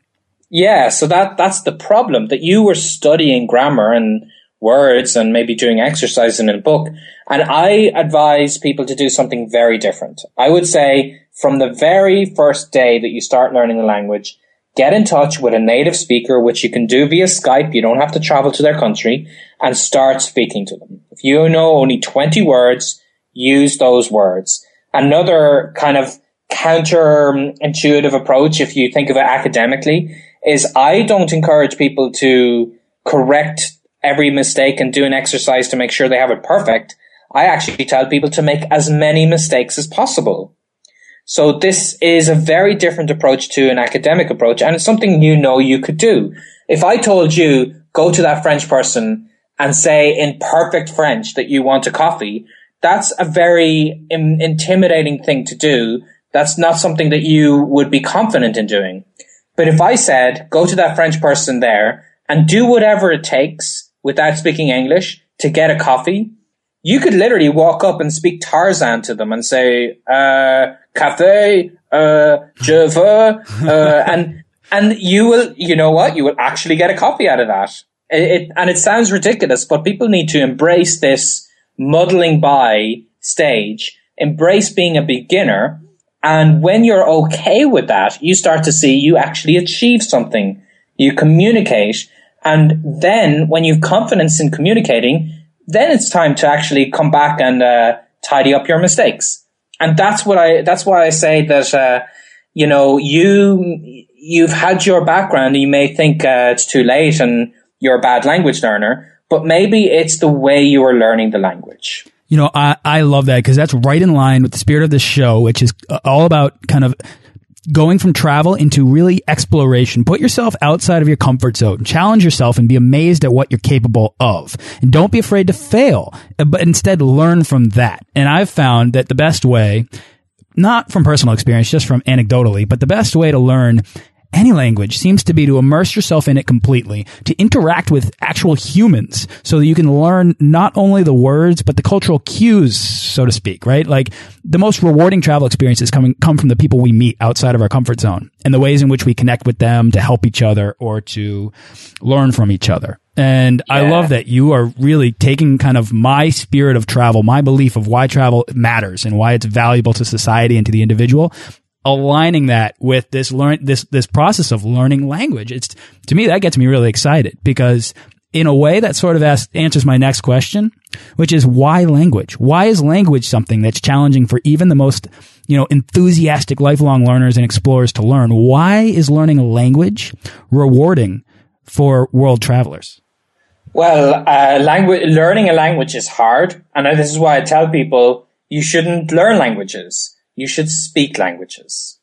Yeah, 0.50 0.90
so 0.90 1.08
that 1.08 1.36
that's 1.38 1.64
the 1.64 1.72
problem 1.72 2.28
that 2.28 2.42
you 2.42 2.64
were 2.64 2.76
studying 2.76 3.48
grammar 3.48 3.92
and 3.92 4.26
words 4.64 5.16
and 5.16 5.34
maybe 5.34 5.54
doing 5.54 5.80
exercises 5.80 6.40
in 6.40 6.50
a 6.50 6.58
book. 6.58 6.88
And 7.30 7.44
I 7.44 7.92
advise 7.94 8.58
people 8.58 8.86
to 8.86 8.96
do 8.96 9.10
something 9.10 9.50
very 9.52 9.78
different. 9.78 10.22
I 10.38 10.50
would 10.50 10.66
say 10.66 11.22
from 11.40 11.60
the 11.60 11.70
very 11.72 12.26
first 12.26 12.72
day 12.72 13.00
that 13.00 13.10
you 13.10 13.22
start 13.22 13.54
learning 13.54 13.78
the 13.78 13.84
language, 13.84 14.38
get 14.76 14.94
in 14.94 15.04
touch 15.04 15.40
with 15.40 15.54
a 15.54 15.60
native 15.60 15.96
speaker, 15.96 16.40
which 16.40 16.64
you 16.64 16.70
can 16.70 16.88
do 16.88 17.08
via 17.08 17.26
Skype. 17.26 17.74
You 17.74 17.82
don't 17.82 18.00
have 18.00 18.14
to 18.14 18.20
travel 18.20 18.52
to 18.52 18.64
their 18.64 18.80
country 18.80 19.28
and 19.62 19.78
start 19.78 20.22
speaking 20.22 20.66
to 20.68 20.78
them. 20.78 21.02
If 21.12 21.24
you 21.24 21.50
know 21.50 21.74
only 21.74 22.00
20 22.00 22.42
words, 22.42 23.02
use 23.34 23.78
those 23.78 24.10
words. 24.10 24.66
Another 24.94 25.74
kind 25.76 25.98
of 25.98 26.20
counterintuitive 26.52 28.14
approach, 28.14 28.62
if 28.62 28.76
you 28.76 28.92
think 28.92 29.10
of 29.10 29.18
it 29.18 29.22
academically, 29.22 30.16
is 30.46 30.72
I 30.76 31.04
don't 31.04 31.34
encourage 31.34 31.78
people 31.78 32.12
to 32.14 32.74
correct 33.06 33.72
every 34.04 34.30
mistake 34.30 34.80
and 34.80 34.92
do 34.92 35.06
an 35.06 35.14
exercise 35.14 35.68
to 35.70 35.76
make 35.76 35.92
sure 35.92 36.10
they 36.10 36.18
have 36.18 36.32
it 36.32 36.44
perfect. 36.44 36.96
I 37.34 37.46
actually 37.46 37.86
tell 37.86 38.06
people 38.06 38.30
to 38.32 38.42
make 38.42 38.64
as 38.70 38.90
many 38.90 39.26
mistakes 39.26 39.78
as 39.78 39.88
possible. 39.88 40.56
So 41.26 41.58
this 41.58 41.98
is 42.02 42.28
a 42.28 42.36
very 42.36 42.76
different 42.76 43.10
approach 43.10 43.50
to 43.50 43.70
an 43.70 43.80
academic 43.80 44.30
approach 44.30 44.62
and 44.62 44.76
it's 44.76 44.84
something 44.84 45.22
you 45.22 45.38
know 45.38 45.58
you 45.58 45.80
could 45.80 45.98
do. 45.98 46.34
If 46.68 46.84
I 46.84 46.98
told 46.98 47.34
you, 47.34 47.76
go 47.94 48.12
to 48.12 48.22
that 48.22 48.44
French 48.44 48.68
person 48.68 49.30
and 49.58 49.76
say 49.76 50.18
in 50.18 50.40
perfect 50.40 50.90
French 50.90 51.36
that 51.36 51.48
you 51.48 51.64
want 51.64 51.88
a 51.88 51.92
coffee, 51.92 52.46
that's 52.82 53.14
a 53.18 53.26
very 53.26 54.06
Im- 54.12 54.42
intimidating 54.42 55.24
thing 55.24 55.46
to 55.46 55.56
do. 55.56 56.02
That's 56.34 56.58
not 56.58 56.78
something 56.78 57.10
that 57.12 57.22
you 57.22 57.64
would 57.64 57.90
be 57.90 58.02
confident 58.02 58.58
in 58.58 58.66
doing. 58.66 59.06
But 59.56 59.68
if 59.68 59.80
I 59.80 59.96
said, 59.96 60.48
go 60.50 60.66
to 60.66 60.76
that 60.76 60.96
French 60.96 61.22
person 61.22 61.60
there 61.62 62.06
and 62.28 62.48
do 62.48 62.66
whatever 62.66 63.12
it 63.12 63.24
takes 63.24 63.92
without 64.04 64.38
speaking 64.38 64.70
English 64.70 65.24
to 65.40 65.50
get 65.50 65.72
a 65.72 65.80
coffee, 65.80 66.32
you 66.84 67.00
could 67.00 67.14
literally 67.14 67.50
walk 67.50 67.84
up 67.84 68.02
and 68.02 68.12
speak 68.14 68.42
Tarzan 68.42 69.02
to 69.04 69.16
them 69.16 69.32
and 69.32 69.46
say, 69.46 69.98
uh, 70.12 70.74
cafe, 70.94 71.72
uh, 71.92 72.38
je 72.62 72.88
veux, 72.94 73.42
uh, 73.68 74.04
and, 74.06 74.44
and 74.72 75.00
you 75.00 75.28
will, 75.28 75.54
you 75.56 75.76
know 75.76 75.92
what? 75.92 76.16
You 76.18 76.26
will 76.26 76.36
actually 76.38 76.76
get 76.76 76.90
a 76.90 76.98
coffee 76.98 77.30
out 77.30 77.40
of 77.40 77.48
that. 77.48 77.72
It, 78.10 78.42
it, 78.42 78.52
and 78.58 78.70
it 78.70 78.78
sounds 78.78 79.12
ridiculous, 79.12 79.66
but 79.66 79.86
people 79.86 80.10
need 80.10 80.28
to 80.30 80.42
embrace 80.42 81.00
this 81.00 81.48
muddling 81.78 82.40
by 82.40 83.04
stage, 83.22 83.98
embrace 84.18 84.70
being 84.70 84.98
a 84.98 85.02
beginner. 85.02 85.82
And 86.22 86.62
when 86.62 86.84
you're 86.84 87.08
okay 87.10 87.66
with 87.66 87.88
that, 87.88 88.22
you 88.22 88.36
start 88.36 88.64
to 88.64 88.72
see 88.72 88.96
you 88.96 89.18
actually 89.18 89.58
achieve 89.58 90.04
something. 90.04 90.62
You 90.98 91.16
communicate. 91.16 92.10
And 92.46 93.02
then 93.02 93.48
when 93.48 93.64
you've 93.64 93.82
confidence 93.82 94.40
in 94.40 94.52
communicating, 94.52 95.32
then 95.68 95.92
it's 95.92 96.10
time 96.10 96.36
to 96.36 96.48
actually 96.48 96.92
come 96.92 97.12
back 97.12 97.40
and 97.40 97.64
uh, 97.64 97.98
tidy 98.24 98.54
up 98.54 98.68
your 98.68 98.80
mistakes. 98.80 99.46
And 99.80 99.98
that's 99.98 100.26
what 100.26 100.38
I, 100.38 100.62
that's 100.62 100.86
why 100.86 101.06
I 101.06 101.10
say 101.10 101.46
that, 101.46 101.74
uh, 101.74 102.02
you 102.54 102.68
know, 102.68 102.98
you, 102.98 104.06
you've 104.16 104.52
had 104.52 104.86
your 104.86 105.04
background 105.04 105.56
and 105.56 105.62
you 105.62 105.68
may 105.68 105.94
think 105.94 106.24
uh, 106.24 106.52
it's 106.52 106.66
too 106.66 106.84
late 106.84 107.20
and 107.20 107.54
you're 107.80 107.98
a 107.98 108.02
bad 108.02 108.26
language 108.26 108.62
learner, 108.64 109.20
but 109.30 109.46
maybe 109.46 109.86
it's 109.86 110.20
the 110.20 110.28
way 110.28 110.64
you 110.64 110.84
are 110.84 110.94
learning 110.94 111.32
the 111.32 111.40
language. 111.40 112.06
You 112.28 112.38
know, 112.38 112.50
I, 112.54 112.78
I 112.84 113.02
love 113.02 113.26
that 113.28 113.38
because 113.38 113.56
that's 113.56 113.74
right 113.74 114.02
in 114.02 114.14
line 114.14 114.42
with 114.42 114.54
the 114.54 114.58
spirit 114.58 114.84
of 114.84 114.90
this 114.90 115.02
show, 115.02 115.40
which 115.40 115.62
is 115.62 115.74
all 116.06 116.26
about 116.26 116.66
kind 116.68 116.84
of 116.84 116.96
going 117.72 118.00
from 118.00 118.14
travel 118.14 118.56
into 118.56 118.86
really 118.86 119.22
exploration. 119.28 120.04
Put 120.04 120.20
yourself 120.20 120.56
outside 120.62 121.02
of 121.02 121.08
your 121.08 121.18
comfort 121.18 121.58
zone, 121.58 121.84
challenge 121.84 122.24
yourself 122.24 122.58
and 122.58 122.68
be 122.68 122.76
amazed 122.76 123.24
at 123.24 123.34
what 123.34 123.52
you're 123.52 123.60
capable 123.60 124.16
of. 124.20 124.56
And 124.82 124.92
don't 124.92 125.12
be 125.12 125.20
afraid 125.20 125.48
to 125.48 125.54
fail, 125.54 126.14
but 126.38 126.62
instead 126.62 127.02
learn 127.02 127.44
from 127.44 127.70
that. 127.70 128.06
And 128.16 128.28
I've 128.28 128.50
found 128.50 128.94
that 128.94 129.08
the 129.08 129.16
best 129.16 129.46
way, 129.46 129.88
not 130.56 130.92
from 130.92 131.04
personal 131.04 131.34
experience, 131.34 131.70
just 131.70 131.88
from 131.88 132.02
anecdotally, 132.02 132.68
but 132.68 132.80
the 132.80 132.88
best 132.88 133.16
way 133.16 133.32
to 133.32 133.40
learn 133.40 133.82
any 134.34 134.52
language 134.52 134.98
seems 134.98 135.24
to 135.26 135.34
be 135.34 135.46
to 135.46 135.58
immerse 135.58 135.96
yourself 135.96 136.28
in 136.28 136.38
it 136.38 136.48
completely, 136.48 137.06
to 137.26 137.36
interact 137.36 137.92
with 137.92 138.12
actual 138.22 138.56
humans 138.56 139.28
so 139.44 139.60
that 139.60 139.66
you 139.66 139.76
can 139.76 140.02
learn 140.02 140.36
not 140.40 140.74
only 140.76 141.04
the 141.04 141.14
words, 141.14 141.62
but 141.62 141.76
the 141.76 141.82
cultural 141.82 142.20
cues, 142.20 142.78
so 142.78 143.26
to 143.26 143.32
speak, 143.32 143.66
right? 143.66 143.86
Like 143.86 144.10
the 144.44 144.58
most 144.58 144.84
rewarding 144.84 145.22
travel 145.22 145.46
experiences 145.46 145.92
coming, 145.92 146.16
come 146.16 146.38
from 146.38 146.50
the 146.50 146.56
people 146.56 146.80
we 146.80 146.92
meet 146.92 147.18
outside 147.22 147.56
of 147.56 147.62
our 147.62 147.70
comfort 147.70 148.00
zone 148.00 148.32
and 148.44 148.54
the 148.54 148.60
ways 148.60 148.82
in 148.82 148.90
which 148.90 149.06
we 149.06 149.14
connect 149.14 149.46
with 149.46 149.60
them 149.60 149.92
to 149.92 150.02
help 150.02 150.26
each 150.26 150.42
other 150.42 150.76
or 150.80 151.02
to 151.02 151.52
learn 152.02 152.32
from 152.32 152.52
each 152.52 152.70
other. 152.70 153.00
And 153.16 153.62
yeah. 153.68 153.76
I 153.76 153.90
love 153.90 154.10
that 154.10 154.26
you 154.28 154.54
are 154.54 154.66
really 154.80 155.12
taking 155.12 155.60
kind 155.60 155.78
of 155.78 155.94
my 155.94 156.30
spirit 156.30 156.76
of 156.76 156.88
travel, 156.88 157.22
my 157.22 157.42
belief 157.42 157.76
of 157.76 157.88
why 157.88 158.08
travel 158.08 158.46
matters 158.56 159.06
and 159.06 159.18
why 159.18 159.34
it's 159.34 159.46
valuable 159.46 159.94
to 159.94 160.06
society 160.06 160.58
and 160.58 160.66
to 160.66 160.72
the 160.72 160.82
individual 160.82 161.32
aligning 161.86 162.48
that 162.48 162.76
with 162.80 163.10
this 163.12 163.32
learn 163.32 163.60
this 163.62 163.84
this 163.86 164.08
process 164.08 164.52
of 164.52 164.64
learning 164.64 165.08
language. 165.08 165.52
It's 165.52 165.76
to 166.08 166.16
me 166.16 166.28
that 166.28 166.42
gets 166.42 166.58
me 166.58 166.68
really 166.68 166.90
excited 166.90 167.38
because 167.44 167.94
in 168.34 168.48
a 168.48 168.56
way 168.56 168.80
that 168.80 168.96
sort 168.96 169.16
of 169.16 169.22
asks, 169.22 169.48
answers 169.54 169.86
my 169.86 169.98
next 169.98 170.22
question, 170.22 170.72
which 171.18 171.32
is 171.32 171.46
why 171.46 171.84
language? 171.84 172.40
Why 172.40 172.66
is 172.66 172.82
language 172.84 173.28
something 173.28 173.62
that's 173.62 173.80
challenging 173.80 174.26
for 174.26 174.42
even 174.44 174.70
the 174.70 174.76
most, 174.76 175.08
you 175.48 175.56
know, 175.56 175.68
enthusiastic 175.70 176.60
lifelong 176.60 177.06
learners 177.06 177.38
and 177.38 177.46
explorers 177.46 177.94
to 177.94 178.02
learn? 178.02 178.34
Why 178.34 178.82
is 178.82 179.10
learning 179.10 179.38
a 179.38 179.46
language 179.46 180.16
rewarding 180.50 181.24
for 181.64 182.10
world 182.12 182.42
travelers? 182.42 183.02
Well, 183.74 184.24
uh, 184.28 184.60
language, 184.60 185.08
learning 185.10 185.50
a 185.50 185.54
language 185.54 185.96
is 185.96 186.08
hard. 186.08 186.64
And 186.76 186.86
this 186.98 187.12
is 187.12 187.20
why 187.20 187.38
I 187.38 187.42
tell 187.42 187.70
people 187.70 188.28
you 188.50 188.64
shouldn't 188.64 189.12
learn 189.12 189.38
languages 189.38 190.13
you 190.36 190.48
should 190.48 190.70
speak 190.70 191.18
languages. 191.18 192.00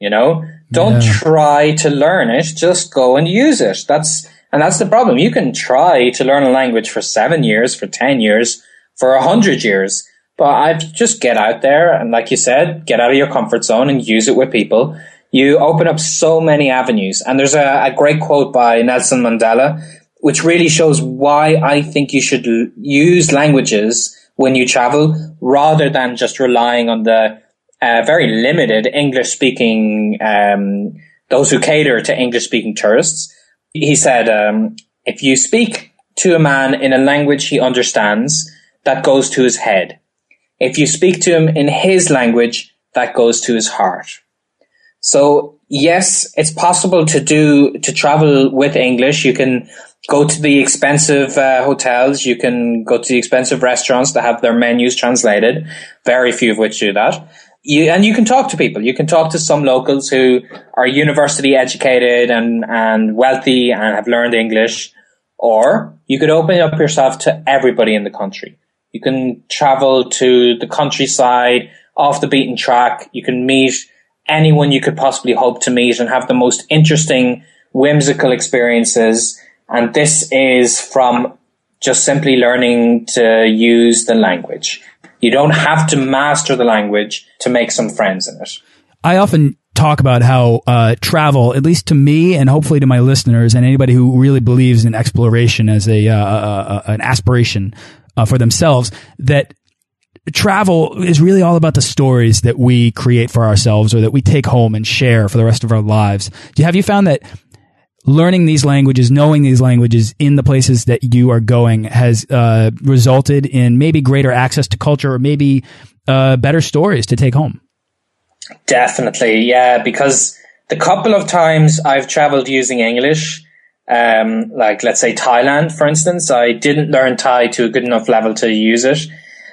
You 0.00 0.10
know, 0.10 0.44
don't 0.72 1.00
yeah. 1.00 1.12
try 1.12 1.74
to 1.76 1.88
learn 1.88 2.28
it. 2.28 2.46
Just 2.56 2.92
go 2.92 3.16
and 3.16 3.28
use 3.28 3.60
it. 3.60 3.84
That's, 3.86 4.26
and 4.50 4.60
that's 4.60 4.80
the 4.80 4.86
problem. 4.86 5.18
You 5.18 5.30
can 5.30 5.52
try 5.52 6.10
to 6.10 6.24
learn 6.24 6.42
a 6.42 6.50
language 6.50 6.90
for 6.90 7.00
seven 7.00 7.44
years, 7.44 7.76
for 7.76 7.86
10 7.86 8.20
years, 8.20 8.62
for 8.96 9.14
a 9.14 9.22
hundred 9.22 9.64
years, 9.64 10.06
but 10.36 10.50
I 10.50 10.74
just 10.74 11.20
get 11.20 11.36
out 11.36 11.62
there 11.62 11.92
and 11.92 12.10
like 12.10 12.30
you 12.30 12.36
said, 12.36 12.86
get 12.86 13.00
out 13.00 13.10
of 13.10 13.16
your 13.16 13.30
comfort 13.30 13.64
zone 13.64 13.88
and 13.88 14.06
use 14.06 14.28
it 14.28 14.36
with 14.36 14.52
people. 14.52 14.98
You 15.30 15.58
open 15.58 15.86
up 15.86 15.98
so 15.98 16.40
many 16.40 16.70
avenues. 16.70 17.22
And 17.26 17.38
there's 17.38 17.54
a, 17.54 17.84
a 17.86 17.94
great 17.96 18.20
quote 18.20 18.52
by 18.52 18.82
Nelson 18.82 19.22
Mandela, 19.22 19.82
which 20.20 20.44
really 20.44 20.68
shows 20.68 21.00
why 21.00 21.56
I 21.56 21.82
think 21.82 22.12
you 22.12 22.20
should 22.20 22.46
l- 22.46 22.68
use 22.76 23.32
languages 23.32 24.16
when 24.36 24.54
you 24.54 24.66
travel 24.66 25.36
rather 25.40 25.90
than 25.90 26.16
just 26.16 26.38
relying 26.38 26.88
on 26.88 27.02
the 27.02 27.41
uh, 27.82 28.02
very 28.06 28.28
limited 28.28 28.86
English 28.86 29.30
speaking, 29.30 30.16
um, 30.20 30.94
those 31.30 31.50
who 31.50 31.58
cater 31.58 32.00
to 32.00 32.16
English 32.16 32.44
speaking 32.44 32.76
tourists. 32.76 33.34
He 33.72 33.96
said, 33.96 34.28
um, 34.28 34.76
if 35.04 35.22
you 35.22 35.36
speak 35.36 35.90
to 36.18 36.36
a 36.36 36.38
man 36.38 36.74
in 36.74 36.92
a 36.92 36.98
language 36.98 37.48
he 37.48 37.58
understands, 37.58 38.48
that 38.84 39.02
goes 39.04 39.28
to 39.30 39.42
his 39.42 39.56
head. 39.56 39.98
If 40.60 40.78
you 40.78 40.86
speak 40.86 41.20
to 41.22 41.36
him 41.36 41.48
in 41.48 41.66
his 41.66 42.08
language, 42.08 42.72
that 42.94 43.14
goes 43.14 43.40
to 43.42 43.54
his 43.54 43.66
heart. 43.66 44.06
So 45.00 45.58
yes, 45.68 46.32
it's 46.36 46.52
possible 46.52 47.04
to 47.06 47.18
do, 47.18 47.78
to 47.78 47.92
travel 47.92 48.48
with 48.54 48.76
English. 48.76 49.24
You 49.24 49.34
can 49.34 49.68
go 50.08 50.28
to 50.28 50.40
the 50.40 50.60
expensive 50.60 51.36
uh, 51.36 51.64
hotels. 51.64 52.24
You 52.24 52.36
can 52.36 52.84
go 52.84 52.98
to 52.98 53.08
the 53.08 53.18
expensive 53.18 53.64
restaurants 53.64 54.12
that 54.12 54.22
have 54.22 54.40
their 54.40 54.54
menus 54.54 54.94
translated. 54.94 55.66
Very 56.04 56.30
few 56.30 56.52
of 56.52 56.58
which 56.58 56.78
do 56.78 56.92
that 56.92 57.28
you 57.62 57.90
and 57.90 58.04
you 58.04 58.14
can 58.14 58.24
talk 58.24 58.50
to 58.50 58.56
people. 58.56 58.82
You 58.82 58.94
can 58.94 59.06
talk 59.06 59.30
to 59.32 59.38
some 59.38 59.64
locals 59.64 60.08
who 60.08 60.40
are 60.74 60.86
university 60.86 61.54
educated 61.54 62.30
and 62.30 62.64
and 62.68 63.16
wealthy 63.16 63.70
and 63.70 63.94
have 63.94 64.08
learned 64.08 64.34
English, 64.34 64.92
or 65.38 65.96
you 66.06 66.18
could 66.18 66.30
open 66.30 66.60
up 66.60 66.78
yourself 66.78 67.18
to 67.20 67.42
everybody 67.46 67.94
in 67.94 68.04
the 68.04 68.10
country. 68.10 68.58
You 68.92 69.00
can 69.00 69.42
travel 69.48 70.10
to 70.10 70.58
the 70.58 70.66
countryside, 70.66 71.70
off 71.96 72.20
the 72.20 72.26
beaten 72.26 72.56
track. 72.56 73.08
You 73.12 73.22
can 73.22 73.46
meet 73.46 73.74
anyone 74.28 74.72
you 74.72 74.80
could 74.80 74.96
possibly 74.96 75.32
hope 75.32 75.60
to 75.62 75.70
meet 75.70 75.98
and 75.98 76.08
have 76.08 76.28
the 76.28 76.34
most 76.34 76.64
interesting, 76.68 77.44
whimsical 77.72 78.32
experiences. 78.32 79.40
And 79.68 79.94
this 79.94 80.30
is 80.32 80.80
from 80.80 81.38
just 81.80 82.04
simply 82.04 82.36
learning 82.36 83.06
to 83.06 83.46
use 83.46 84.04
the 84.04 84.14
language. 84.14 84.82
You 85.22 85.30
don't 85.30 85.50
have 85.50 85.86
to 85.88 85.96
master 85.96 86.56
the 86.56 86.64
language 86.64 87.26
to 87.40 87.48
make 87.48 87.70
some 87.70 87.88
friends 87.88 88.28
in 88.28 88.38
it. 88.42 88.58
I 89.02 89.16
often 89.16 89.56
talk 89.74 90.00
about 90.00 90.20
how 90.20 90.60
uh, 90.66 90.96
travel, 91.00 91.54
at 91.54 91.62
least 91.62 91.86
to 91.86 91.94
me 91.94 92.34
and 92.34 92.50
hopefully 92.50 92.80
to 92.80 92.86
my 92.86 93.00
listeners 93.00 93.54
and 93.54 93.64
anybody 93.64 93.94
who 93.94 94.20
really 94.20 94.40
believes 94.40 94.84
in 94.84 94.94
exploration 94.94 95.68
as 95.68 95.88
a 95.88 96.08
uh, 96.08 96.16
uh, 96.16 96.82
uh 96.86 96.92
an 96.92 97.00
aspiration 97.00 97.72
uh, 98.16 98.24
for 98.24 98.36
themselves, 98.36 98.90
that 99.18 99.54
travel 100.32 101.02
is 101.02 101.20
really 101.20 101.42
all 101.42 101.56
about 101.56 101.74
the 101.74 101.82
stories 101.82 102.42
that 102.42 102.58
we 102.58 102.90
create 102.90 103.30
for 103.30 103.44
ourselves 103.44 103.94
or 103.94 104.02
that 104.02 104.12
we 104.12 104.22
take 104.22 104.46
home 104.46 104.74
and 104.74 104.86
share 104.86 105.28
for 105.28 105.38
the 105.38 105.44
rest 105.44 105.64
of 105.64 105.72
our 105.72 105.82
lives. 105.82 106.30
Have 106.58 106.76
you 106.76 106.82
found 106.82 107.06
that 107.06 107.22
learning 108.04 108.46
these 108.46 108.64
languages, 108.64 109.10
knowing 109.10 109.42
these 109.42 109.60
languages 109.60 110.14
in 110.18 110.36
the 110.36 110.42
places 110.42 110.86
that 110.86 111.14
you 111.14 111.30
are 111.30 111.40
going 111.40 111.84
has 111.84 112.24
uh, 112.30 112.70
resulted 112.82 113.46
in 113.46 113.78
maybe 113.78 114.00
greater 114.00 114.32
access 114.32 114.66
to 114.68 114.76
culture 114.76 115.12
or 115.12 115.18
maybe 115.18 115.62
uh, 116.08 116.36
better 116.36 116.60
stories 116.60 117.06
to 117.06 117.16
take 117.16 117.34
home. 117.34 117.60
Definitely, 118.66 119.42
yeah, 119.42 119.82
because 119.82 120.36
the 120.68 120.76
couple 120.76 121.14
of 121.14 121.28
times 121.28 121.78
I've 121.84 122.08
traveled 122.08 122.48
using 122.48 122.80
English, 122.80 123.44
um, 123.88 124.50
like 124.50 124.82
let's 124.82 125.00
say 125.00 125.14
Thailand, 125.14 125.70
for 125.76 125.86
instance, 125.86 126.30
I 126.30 126.52
didn't 126.52 126.90
learn 126.90 127.16
Thai 127.16 127.48
to 127.48 127.66
a 127.66 127.68
good 127.68 127.84
enough 127.84 128.08
level 128.08 128.34
to 128.34 128.52
use 128.52 128.84
it. 128.84 128.98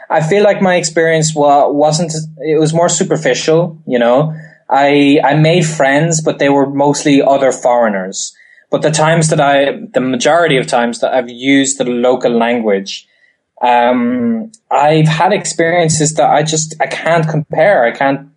I 0.10 0.28
feel 0.28 0.44
like 0.44 0.62
my 0.62 0.76
experience 0.76 1.36
wa- 1.36 1.70
wasn't, 1.70 2.14
it 2.40 2.60
was 2.60 2.74
more 2.74 2.90
superficial, 2.90 3.80
you 3.86 4.00
know. 4.00 4.34
I, 4.68 5.20
I 5.24 5.36
made 5.36 5.66
friends, 5.66 6.22
but 6.22 6.40
they 6.40 6.50
were 6.50 6.68
mostly 6.70 7.22
other 7.22 7.52
foreigners. 7.52 8.36
But 8.70 8.82
the 8.84 8.92
times 8.92 9.30
that 9.30 9.42
I, 9.42 9.80
the 9.94 10.02
majority 10.02 10.58
of 10.58 10.68
times 10.68 11.00
that 11.00 11.14
I've 11.14 11.30
used 11.30 11.80
the 11.80 11.86
local 11.86 12.32
language, 12.32 13.08
um, 13.62 14.52
I've 14.70 15.08
had 15.08 15.34
experiences 15.34 16.14
that 16.14 16.30
I 16.30 16.44
just, 16.44 16.76
I 16.80 16.88
can't 16.88 17.28
compare. 17.28 17.84
I 17.84 17.92
can't 17.92 18.30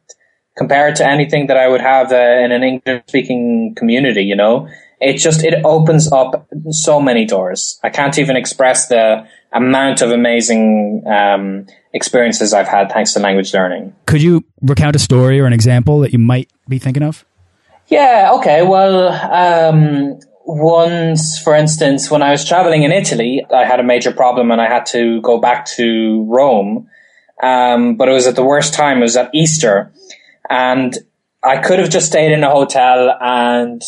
compare 0.57 0.88
it 0.88 0.97
to 0.97 1.07
anything 1.07 1.47
that 1.49 1.57
I 1.57 1.68
would 1.68 1.81
have 1.81 2.12
uh, 2.12 2.16
in 2.16 2.53
an 2.53 2.62
English 2.62 3.03
speaking 3.09 3.75
community, 3.77 4.23
you 4.23 4.37
know? 4.37 4.68
It 5.01 5.18
just, 5.18 5.42
it 5.42 5.55
opens 5.64 6.11
up 6.12 6.49
so 6.71 7.01
many 7.01 7.25
doors. 7.25 7.79
I 7.83 7.90
can't 7.90 8.18
even 8.18 8.37
express 8.37 8.88
the 8.88 9.27
amount 9.53 10.01
of 10.01 10.12
amazing, 10.12 11.03
um, 11.07 11.66
experiences 11.92 12.55
I've 12.55 12.68
had 12.68 12.90
thanks 12.90 13.12
to 13.14 13.21
language 13.21 13.53
learning. 13.53 13.95
Could 14.07 14.23
you 14.23 14.45
recount 14.62 14.97
a 14.97 14.99
story 14.99 15.40
or 15.40 15.47
an 15.47 15.53
example 15.53 16.01
that 16.01 16.12
you 16.12 16.18
might 16.18 16.51
be 16.68 16.79
thinking 16.79 17.03
of? 17.03 17.25
Yeah, 17.88 18.31
okay. 18.38 18.62
Well, 18.62 19.09
um, 19.11 20.18
once, 20.45 21.38
for 21.38 21.55
instance, 21.55 22.11
when 22.11 22.23
I 22.23 22.31
was 22.31 22.47
traveling 22.47 22.83
in 22.83 22.92
Italy, 22.92 23.45
I 23.55 23.64
had 23.64 23.81
a 23.81 23.85
major 23.85 24.12
problem 24.12 24.51
and 24.51 24.61
I 24.61 24.68
had 24.68 24.87
to 24.87 25.21
go 25.21 25.38
back 25.38 25.66
to 25.77 26.25
Rome. 26.29 26.88
Um, 27.42 27.97
but 27.97 28.09
it 28.09 28.12
was 28.12 28.27
at 28.27 28.37
the 28.37 28.45
worst 28.45 28.73
time. 28.73 28.99
It 28.99 29.03
was 29.03 29.16
at 29.16 29.35
Easter. 29.35 29.92
And 30.49 30.97
I 31.42 31.59
could 31.59 31.79
have 31.81 31.90
just 31.90 32.07
stayed 32.07 32.33
in 32.33 32.45
a 32.45 32.51
hotel 32.51 33.16
and, 33.21 33.83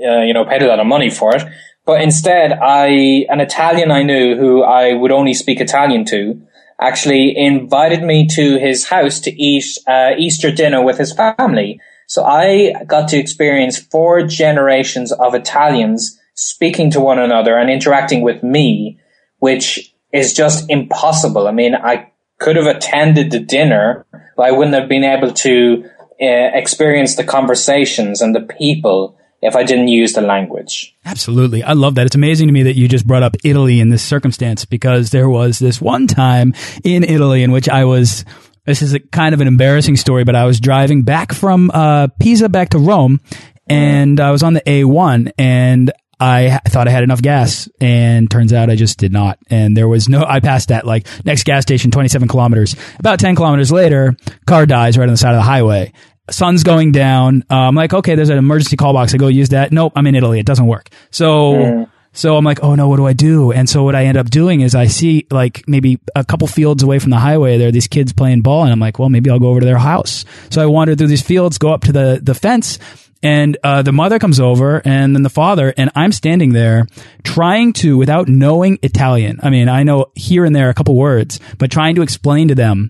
uh, 0.00 0.20
you 0.22 0.32
know, 0.32 0.44
paid 0.44 0.62
a 0.62 0.68
lot 0.68 0.80
of 0.80 0.86
money 0.86 1.10
for 1.10 1.34
it. 1.34 1.42
But 1.84 2.02
instead, 2.02 2.52
I, 2.52 3.26
an 3.28 3.40
Italian 3.40 3.90
I 3.90 4.02
knew 4.02 4.36
who 4.36 4.62
I 4.62 4.92
would 4.92 5.12
only 5.12 5.34
speak 5.34 5.60
Italian 5.60 6.04
to, 6.06 6.40
actually 6.80 7.36
invited 7.36 8.02
me 8.02 8.26
to 8.28 8.58
his 8.58 8.86
house 8.88 9.20
to 9.20 9.30
eat 9.32 9.64
uh, 9.86 10.10
Easter 10.18 10.50
dinner 10.50 10.82
with 10.82 10.98
his 10.98 11.12
family. 11.12 11.80
So 12.06 12.24
I 12.24 12.84
got 12.86 13.08
to 13.08 13.18
experience 13.18 13.78
four 13.78 14.22
generations 14.22 15.12
of 15.12 15.34
Italians 15.34 16.18
speaking 16.34 16.90
to 16.92 17.00
one 17.00 17.18
another 17.18 17.56
and 17.56 17.70
interacting 17.70 18.22
with 18.22 18.42
me, 18.42 18.98
which 19.38 19.94
is 20.12 20.32
just 20.32 20.70
impossible. 20.70 21.48
I 21.48 21.52
mean, 21.52 21.74
I 21.74 22.12
could 22.38 22.56
have 22.56 22.66
attended 22.66 23.30
the 23.30 23.40
dinner, 23.40 24.06
but 24.36 24.46
I 24.46 24.52
wouldn't 24.52 24.76
have 24.76 24.88
been 24.88 25.04
able 25.04 25.32
to 25.32 25.84
uh, 26.20 26.50
experience 26.54 27.16
the 27.16 27.24
conversations 27.24 28.20
and 28.20 28.34
the 28.34 28.40
people 28.40 29.18
if 29.42 29.54
I 29.54 29.64
didn't 29.64 29.88
use 29.88 30.14
the 30.14 30.22
language. 30.22 30.94
Absolutely. 31.04 31.62
I 31.62 31.74
love 31.74 31.94
that. 31.96 32.06
It's 32.06 32.14
amazing 32.14 32.48
to 32.48 32.52
me 32.52 32.62
that 32.64 32.74
you 32.74 32.88
just 32.88 33.06
brought 33.06 33.22
up 33.22 33.36
Italy 33.44 33.80
in 33.80 33.90
this 33.90 34.02
circumstance 34.02 34.64
because 34.64 35.10
there 35.10 35.28
was 35.28 35.58
this 35.58 35.80
one 35.80 36.06
time 36.06 36.54
in 36.84 37.04
Italy 37.04 37.42
in 37.42 37.52
which 37.52 37.68
I 37.68 37.84
was 37.84 38.24
this 38.66 38.82
is 38.82 38.94
a 38.94 39.00
kind 39.00 39.34
of 39.34 39.40
an 39.40 39.48
embarrassing 39.48 39.96
story, 39.96 40.24
but 40.24 40.34
I 40.34 40.44
was 40.44 40.60
driving 40.60 41.02
back 41.02 41.32
from 41.32 41.70
uh, 41.72 42.08
Pisa 42.20 42.48
back 42.48 42.70
to 42.70 42.78
Rome 42.78 43.20
and 43.68 44.20
I 44.20 44.30
was 44.30 44.42
on 44.42 44.54
the 44.54 44.60
A1 44.60 45.32
and 45.38 45.92
I 46.18 46.60
thought 46.68 46.88
I 46.88 46.90
had 46.90 47.02
enough 47.02 47.20
gas 47.20 47.68
and 47.80 48.30
turns 48.30 48.52
out 48.52 48.70
I 48.70 48.76
just 48.76 48.98
did 48.98 49.12
not. 49.12 49.38
And 49.50 49.76
there 49.76 49.86
was 49.86 50.08
no, 50.08 50.24
I 50.26 50.40
passed 50.40 50.68
that 50.68 50.86
like 50.86 51.06
next 51.24 51.44
gas 51.44 51.62
station, 51.62 51.90
27 51.90 52.28
kilometers. 52.28 52.74
About 52.98 53.20
10 53.20 53.36
kilometers 53.36 53.70
later, 53.70 54.16
car 54.46 54.66
dies 54.66 54.96
right 54.96 55.08
on 55.08 55.12
the 55.12 55.18
side 55.18 55.34
of 55.34 55.38
the 55.38 55.42
highway. 55.42 55.92
Sun's 56.30 56.64
going 56.64 56.90
down. 56.90 57.44
Uh, 57.50 57.54
I'm 57.54 57.74
like, 57.74 57.94
okay, 57.94 58.14
there's 58.14 58.30
an 58.30 58.38
emergency 58.38 58.76
call 58.76 58.92
box. 58.92 59.14
I 59.14 59.18
go 59.18 59.28
use 59.28 59.50
that. 59.50 59.72
Nope, 59.72 59.92
I'm 59.94 60.06
in 60.06 60.14
Italy. 60.16 60.40
It 60.40 60.46
doesn't 60.46 60.66
work. 60.66 60.88
So, 61.10 61.52
mm. 61.52 61.90
So 62.16 62.36
I'm 62.36 62.44
like, 62.44 62.64
oh 62.64 62.74
no, 62.74 62.88
what 62.88 62.96
do 62.96 63.06
I 63.06 63.12
do? 63.12 63.52
And 63.52 63.68
so 63.68 63.84
what 63.84 63.94
I 63.94 64.06
end 64.06 64.16
up 64.16 64.30
doing 64.30 64.62
is 64.62 64.74
I 64.74 64.86
see 64.86 65.26
like 65.30 65.62
maybe 65.68 66.00
a 66.14 66.24
couple 66.24 66.48
fields 66.48 66.82
away 66.82 66.98
from 66.98 67.10
the 67.10 67.18
highway, 67.18 67.58
there 67.58 67.68
are 67.68 67.72
these 67.72 67.86
kids 67.86 68.12
playing 68.12 68.40
ball. 68.40 68.62
And 68.64 68.72
I'm 68.72 68.80
like, 68.80 68.98
well, 68.98 69.10
maybe 69.10 69.30
I'll 69.30 69.38
go 69.38 69.48
over 69.48 69.60
to 69.60 69.66
their 69.66 69.78
house. 69.78 70.24
So 70.50 70.62
I 70.62 70.66
wander 70.66 70.96
through 70.96 71.08
these 71.08 71.22
fields, 71.22 71.58
go 71.58 71.72
up 71.72 71.82
to 71.82 71.92
the, 71.92 72.18
the 72.22 72.34
fence 72.34 72.78
and 73.22 73.56
uh, 73.62 73.82
the 73.82 73.92
mother 73.92 74.18
comes 74.18 74.40
over 74.40 74.80
and 74.84 75.14
then 75.14 75.22
the 75.22 75.30
father 75.30 75.72
and 75.76 75.90
i'm 75.94 76.12
standing 76.12 76.52
there 76.52 76.86
trying 77.24 77.72
to 77.72 77.96
without 77.96 78.28
knowing 78.28 78.78
italian 78.82 79.40
i 79.42 79.50
mean 79.50 79.68
i 79.68 79.82
know 79.82 80.06
here 80.14 80.44
and 80.44 80.54
there 80.54 80.68
a 80.68 80.74
couple 80.74 80.94
words 80.94 81.40
but 81.58 81.70
trying 81.70 81.94
to 81.94 82.02
explain 82.02 82.48
to 82.48 82.54
them 82.54 82.88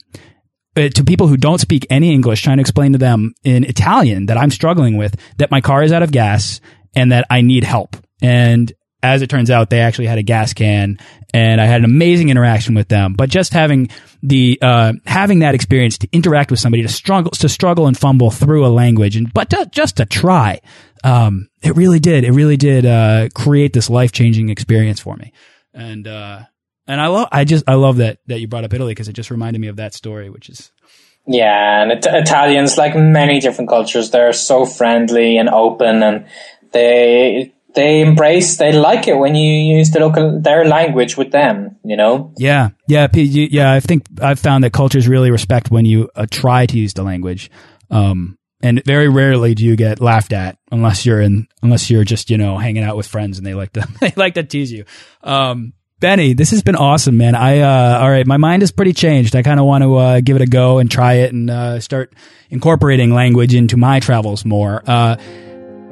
uh, 0.76 0.88
to 0.88 1.04
people 1.04 1.28
who 1.28 1.36
don't 1.36 1.60
speak 1.60 1.86
any 1.90 2.12
english 2.12 2.42
trying 2.42 2.56
to 2.56 2.60
explain 2.60 2.92
to 2.92 2.98
them 2.98 3.34
in 3.44 3.62
italian 3.64 4.26
that 4.26 4.36
i'm 4.36 4.50
struggling 4.50 4.96
with 4.96 5.16
that 5.36 5.50
my 5.50 5.60
car 5.60 5.82
is 5.82 5.92
out 5.92 6.02
of 6.02 6.10
gas 6.10 6.60
and 6.94 7.12
that 7.12 7.24
i 7.30 7.40
need 7.40 7.62
help 7.62 7.96
and 8.20 8.72
as 9.02 9.22
it 9.22 9.28
turns 9.28 9.50
out, 9.50 9.70
they 9.70 9.80
actually 9.80 10.06
had 10.06 10.18
a 10.18 10.22
gas 10.22 10.54
can, 10.54 10.98
and 11.32 11.61
I 11.61 11.66
had 11.66 11.80
an 11.80 11.85
amazing 11.85 12.28
interaction 12.28 12.74
with 12.74 12.88
them. 12.88 13.14
But 13.14 13.30
just 13.30 13.52
having 13.52 13.88
the 14.22 14.59
uh, 14.62 14.94
having 15.06 15.40
that 15.40 15.54
experience 15.54 15.98
to 15.98 16.09
interact 16.12 16.50
with 16.50 16.61
somebody 16.61 16.82
to 16.82 16.88
struggle 16.88 17.30
to 17.32 17.48
struggle 17.48 17.87
and 17.87 17.96
fumble 17.96 18.30
through 18.30 18.66
a 18.66 18.68
language, 18.68 19.16
and 19.16 19.32
but 19.32 19.50
to, 19.50 19.68
just 19.70 19.98
to 19.98 20.06
try, 20.06 20.61
um, 21.04 21.48
it 21.62 21.76
really 21.76 22.00
did. 22.00 22.24
It 22.24 22.32
really 22.32 22.56
did 22.56 22.87
uh, 22.87 23.28
create 23.35 23.72
this 23.72 23.90
life 23.90 24.12
changing 24.12 24.48
experience 24.48 25.00
for 25.00 25.16
me, 25.16 25.32
and 25.74 26.06
uh, 26.09 26.42
and 26.87 27.00
I 27.00 27.09
love 27.09 27.28
I 27.32 27.44
just 27.44 27.64
I 27.68 27.74
love 27.74 27.98
that 27.98 28.18
that 28.26 28.40
you 28.40 28.48
brought 28.48 28.64
up 28.64 28.72
Italy 28.72 28.92
because 28.92 29.09
it 29.09 29.14
just 29.14 29.30
reminded 29.30 29.61
me 29.61 29.68
of 29.68 29.76
that 29.76 29.94
story, 29.94 30.30
which 30.30 30.48
is 30.48 30.72
yeah, 31.26 31.82
and 31.82 31.92
it, 31.92 32.06
Italians, 32.09 32.78
like 32.78 32.94
many 32.94 33.40
different 33.40 33.68
cultures, 33.68 34.11
they're 34.11 34.32
so 34.32 34.64
friendly 34.64 35.38
and 35.38 35.48
open, 35.48 36.02
and 36.02 36.26
they 36.72 37.52
they 37.76 38.00
embrace 38.00 38.56
they 38.56 38.72
like 38.72 39.06
it 39.06 39.16
when 39.16 39.36
you 39.36 39.76
use 39.76 39.90
the 39.90 40.00
local 40.00 40.40
their 40.40 40.64
language 40.64 41.16
with 41.16 41.30
them 41.30 41.76
you 41.84 41.96
know 41.96 42.32
yeah 42.38 42.70
yeah 42.88 43.06
yeah 43.14 43.72
i 43.72 43.78
think 43.78 44.04
i've 44.20 44.40
found 44.40 44.64
that 44.64 44.72
cultures 44.72 45.06
really 45.06 45.30
respect 45.30 45.70
when 45.70 45.84
you 45.84 46.10
uh, 46.16 46.26
try 46.28 46.66
to 46.66 46.76
use 46.76 46.94
the 46.94 47.04
language 47.04 47.50
um, 47.90 48.36
and 48.62 48.82
very 48.84 49.08
rarely 49.08 49.54
do 49.54 49.64
you 49.64 49.76
get 49.76 50.00
laughed 50.00 50.32
at 50.32 50.58
unless 50.72 51.06
you're 51.06 51.20
in 51.20 51.46
unless 51.62 51.90
you're 51.90 52.02
just 52.02 52.30
you 52.30 52.38
know 52.38 52.56
hanging 52.56 52.82
out 52.82 52.96
with 52.96 53.06
friends 53.06 53.38
and 53.38 53.46
they 53.46 53.54
like 53.54 53.72
to 53.72 53.86
they 54.00 54.12
like 54.16 54.34
to 54.34 54.42
tease 54.42 54.72
you 54.72 54.84
um, 55.22 55.72
Benny, 55.98 56.34
this 56.34 56.50
has 56.50 56.62
been 56.62 56.76
awesome, 56.76 57.16
man. 57.16 57.34
I 57.34 57.60
uh, 57.60 58.00
all 58.00 58.10
right, 58.10 58.26
my 58.26 58.36
mind 58.36 58.62
is 58.62 58.70
pretty 58.70 58.92
changed. 58.92 59.34
I 59.34 59.42
kind 59.42 59.58
of 59.58 59.64
want 59.64 59.82
to 59.82 59.96
uh, 59.96 60.20
give 60.20 60.36
it 60.36 60.42
a 60.42 60.46
go 60.46 60.76
and 60.76 60.90
try 60.90 61.14
it 61.14 61.32
and 61.32 61.48
uh, 61.48 61.80
start 61.80 62.12
incorporating 62.50 63.14
language 63.14 63.54
into 63.54 63.78
my 63.78 63.98
travels 63.98 64.44
more. 64.44 64.82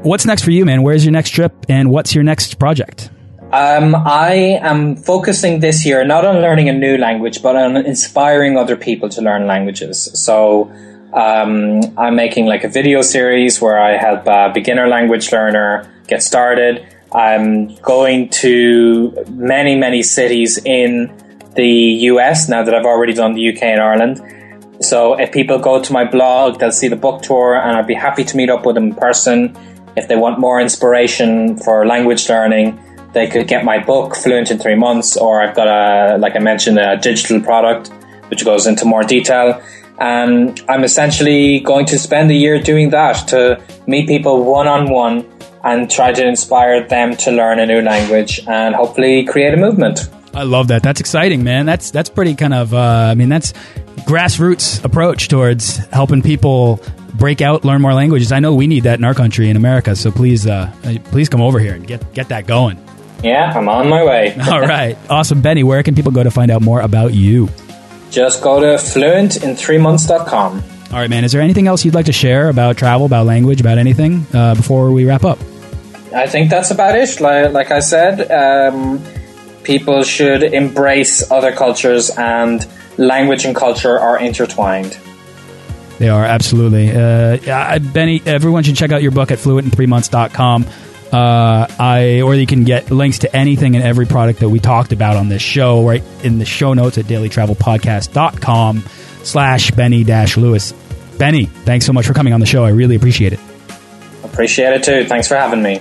What's 0.05 0.27
next 0.27 0.45
for 0.45 0.51
you, 0.51 0.67
man? 0.67 0.83
Where's 0.83 1.03
your 1.03 1.13
next 1.13 1.31
trip 1.31 1.65
and 1.67 1.91
what's 1.91 2.15
your 2.15 2.23
next 2.23 2.59
project? 2.59 3.09
Um, 3.53 3.95
I 3.95 4.59
am 4.61 4.97
focusing 4.97 5.61
this 5.61 5.87
year 5.87 6.05
not 6.05 6.27
on 6.27 6.43
learning 6.43 6.69
a 6.69 6.75
new 6.75 6.99
language, 6.99 7.43
but 7.43 7.57
on 7.57 7.79
inspiring 7.79 8.59
other 8.59 8.77
people 8.77 9.09
to 9.09 9.23
learn 9.23 9.47
languages. 9.47 10.11
So 10.13 10.71
um, 11.15 11.81
I'm 11.97 12.17
making 12.17 12.45
like 12.45 12.65
a 12.65 12.69
video 12.69 13.01
series 13.01 13.63
where 13.63 13.81
I 13.81 13.97
help 13.97 14.27
a 14.27 14.51
beginner 14.53 14.89
language 14.89 15.33
learner 15.33 15.91
get 16.07 16.23
started. 16.23 16.87
I'm 17.11 17.75
going 17.77 18.29
to 18.45 19.25
many, 19.31 19.75
many 19.75 20.03
cities 20.03 20.59
in 20.59 21.17
the 21.55 21.71
US 22.11 22.47
now 22.47 22.63
that 22.63 22.75
I've 22.75 22.85
already 22.85 23.15
done 23.15 23.33
the 23.33 23.57
UK 23.57 23.63
and 23.63 23.81
Ireland. 23.81 24.21
So 24.85 25.15
if 25.19 25.33
people 25.33 25.59
go 25.61 25.83
to 25.83 25.93
my 25.95 26.05
blog, 26.05 26.59
they'll 26.59 26.73
see 26.73 26.89
the 26.89 26.97
book 26.97 27.23
tour 27.23 27.55
and 27.55 27.75
I'd 27.75 27.87
be 27.87 27.95
happy 27.95 28.25
to 28.25 28.37
meet 28.37 28.51
up 28.51 28.67
with 28.67 28.75
them 28.75 28.89
in 28.89 28.95
person 28.97 29.57
if 29.97 30.09
they 30.09 30.17
want 30.17 30.39
more 30.39 30.61
inspiration 30.61 31.57
for 31.57 31.87
language 31.87 32.29
learning, 32.29 32.81
they 33.13 33.29
could 33.29 33.47
get 33.47 33.65
my 33.65 33.79
book, 33.79 34.17
Fluent 34.17 34.51
in 34.51 34.59
Three 34.59 34.75
Months, 34.75 35.17
or 35.17 35.43
I've 35.43 35.55
got 35.55 35.69
a, 35.69 36.19
like 36.19 36.35
I 36.37 36.41
mentioned, 36.41 36.79
a 36.79 36.97
digital 36.97 37.41
product 37.41 37.91
which 38.29 38.45
goes 38.45 38.67
into 38.67 38.85
more 38.85 39.03
detail. 39.03 39.63
And 39.99 40.61
I'm 40.69 40.83
essentially 40.83 41.61
going 41.61 41.87
to 41.87 41.99
spend 41.99 42.31
a 42.31 42.35
year 42.35 42.61
doing 42.61 42.91
that 42.91 43.29
to 43.29 43.63
meet 43.87 44.09
people 44.09 44.45
one 44.45 44.67
on 44.67 44.91
one 44.91 45.31
and 45.63 45.91
try 45.91 46.13
to 46.13 46.27
inspire 46.27 46.87
them 46.87 47.17
to 47.17 47.31
learn 47.31 47.59
a 47.61 47.67
new 47.67 47.81
language 47.81 48.41
and 48.47 48.75
hopefully 48.75 49.25
create 49.25 49.55
a 49.55 49.57
movement. 49.57 50.09
I 50.35 50.43
love 50.43 50.69
that. 50.69 50.83
That's 50.83 51.01
exciting, 51.01 51.45
man. 51.45 51.65
That's 51.65 51.93
that's 51.93 52.11
pretty 52.11 52.35
kind 52.35 52.53
of. 52.53 52.75
Uh, 52.75 53.09
I 53.11 53.15
mean, 53.15 53.29
that's 53.29 53.53
grassroots 54.05 54.85
approach 54.85 55.29
towards 55.29 55.77
helping 55.77 56.23
people 56.23 56.81
break 57.15 57.41
out, 57.41 57.65
learn 57.65 57.81
more 57.81 57.95
languages. 57.95 58.33
I 58.33 58.41
know 58.41 58.55
we 58.55 58.67
need 58.67 58.85
that 58.85 58.99
in 58.99 59.05
our 59.05 59.15
country 59.15 59.49
in 59.49 59.57
America. 59.57 59.97
So 59.97 60.11
please, 60.11 60.47
uh, 60.47 60.73
please 61.05 61.29
come 61.29 61.41
over 61.41 61.59
here 61.59 61.75
and 61.75 61.87
get 61.87 62.13
get 62.13 62.29
that 62.29 62.47
going. 62.47 62.79
Yeah, 63.23 63.53
I'm 63.55 63.69
on 63.69 63.89
my 63.89 64.05
way. 64.05 64.37
All 64.51 64.61
right, 64.61 64.99
awesome, 65.09 65.41
Benny. 65.41 65.63
Where 65.63 65.83
can 65.83 65.95
people 65.95 66.13
go 66.13 66.23
to 66.23 66.31
find 66.31 66.51
out 66.51 66.61
more 66.61 66.81
about 66.81 67.15
you? 67.15 67.49
Just 68.11 68.43
go 68.43 68.61
to 68.61 68.77
fluentin3months.com. 68.77 70.63
All 70.93 71.01
right, 71.01 71.11
man. 71.11 71.25
Is 71.25 71.33
there 71.33 71.41
anything 71.41 71.67
else 71.67 71.85
you'd 71.85 71.95
like 71.95 72.07
to 72.07 72.13
share 72.13 72.49
about 72.49 72.77
travel, 72.77 73.07
about 73.07 73.27
language, 73.27 73.61
about 73.61 73.79
anything 73.79 74.27
uh, 74.33 74.55
before 74.55 74.93
we 74.93 75.05
wrap 75.05 75.25
up? 75.25 75.39
I 76.15 76.27
think 76.29 76.51
that's 76.51 76.71
about 76.71 76.97
it. 76.97 77.21
Like, 77.21 77.53
like 77.53 77.71
I 77.73 77.81
said, 77.81 78.31
um, 78.31 79.03
people 79.65 80.03
should 80.05 80.45
embrace 80.45 81.29
other 81.33 81.51
cultures, 81.51 82.11
and 82.11 82.65
language 82.99 83.45
and 83.45 83.57
culture 83.57 83.99
are 83.99 84.21
intertwined. 84.21 84.97
They 85.99 86.09
are 86.09 86.25
absolutely. 86.25 86.91
Uh, 86.91 87.79
Benny, 87.79 88.23
everyone 88.27 88.65
should 88.65 88.77
check 88.77 88.93
out 88.93 89.03
your 89.03 89.13
book 89.13 89.31
at 89.31 89.39
fluentin3months.com. 89.39 90.67
Uh, 91.13 91.67
I 91.79 92.23
or 92.23 92.35
you 92.35 92.47
can 92.47 92.65
get 92.65 92.91
links 92.91 93.21
to 93.21 93.37
anything 93.37 93.77
and 93.77 93.85
every 93.85 94.05
product 94.07 94.41
that 94.41 94.49
we 94.49 94.59
talked 94.59 94.91
about 94.93 95.17
on 95.17 95.29
this 95.29 95.43
show 95.43 95.87
right 95.87 96.03
in 96.25 96.39
the 96.39 96.45
show 96.45 96.75
notes 96.75 96.99
at 96.99 97.05
dailytravelpodcast.com 97.05 98.83
slash 99.23 99.71
Benny 99.71 100.03
dash 100.03 100.37
Lewis. 100.37 100.73
Benny, 101.17 101.47
thanks 101.47 101.87
so 101.87 101.93
much 101.93 102.07
for 102.07 102.15
coming 102.15 102.33
on 102.33 102.41
the 102.41 102.47
show. 102.47 102.65
I 102.65 102.71
really 102.71 102.97
appreciate 102.97 103.33
it. 103.33 103.41
Appreciate 104.25 104.73
it 104.73 104.83
too. 104.83 105.05
Thanks 105.05 105.29
for 105.29 105.37
having 105.37 105.63
me. 105.63 105.81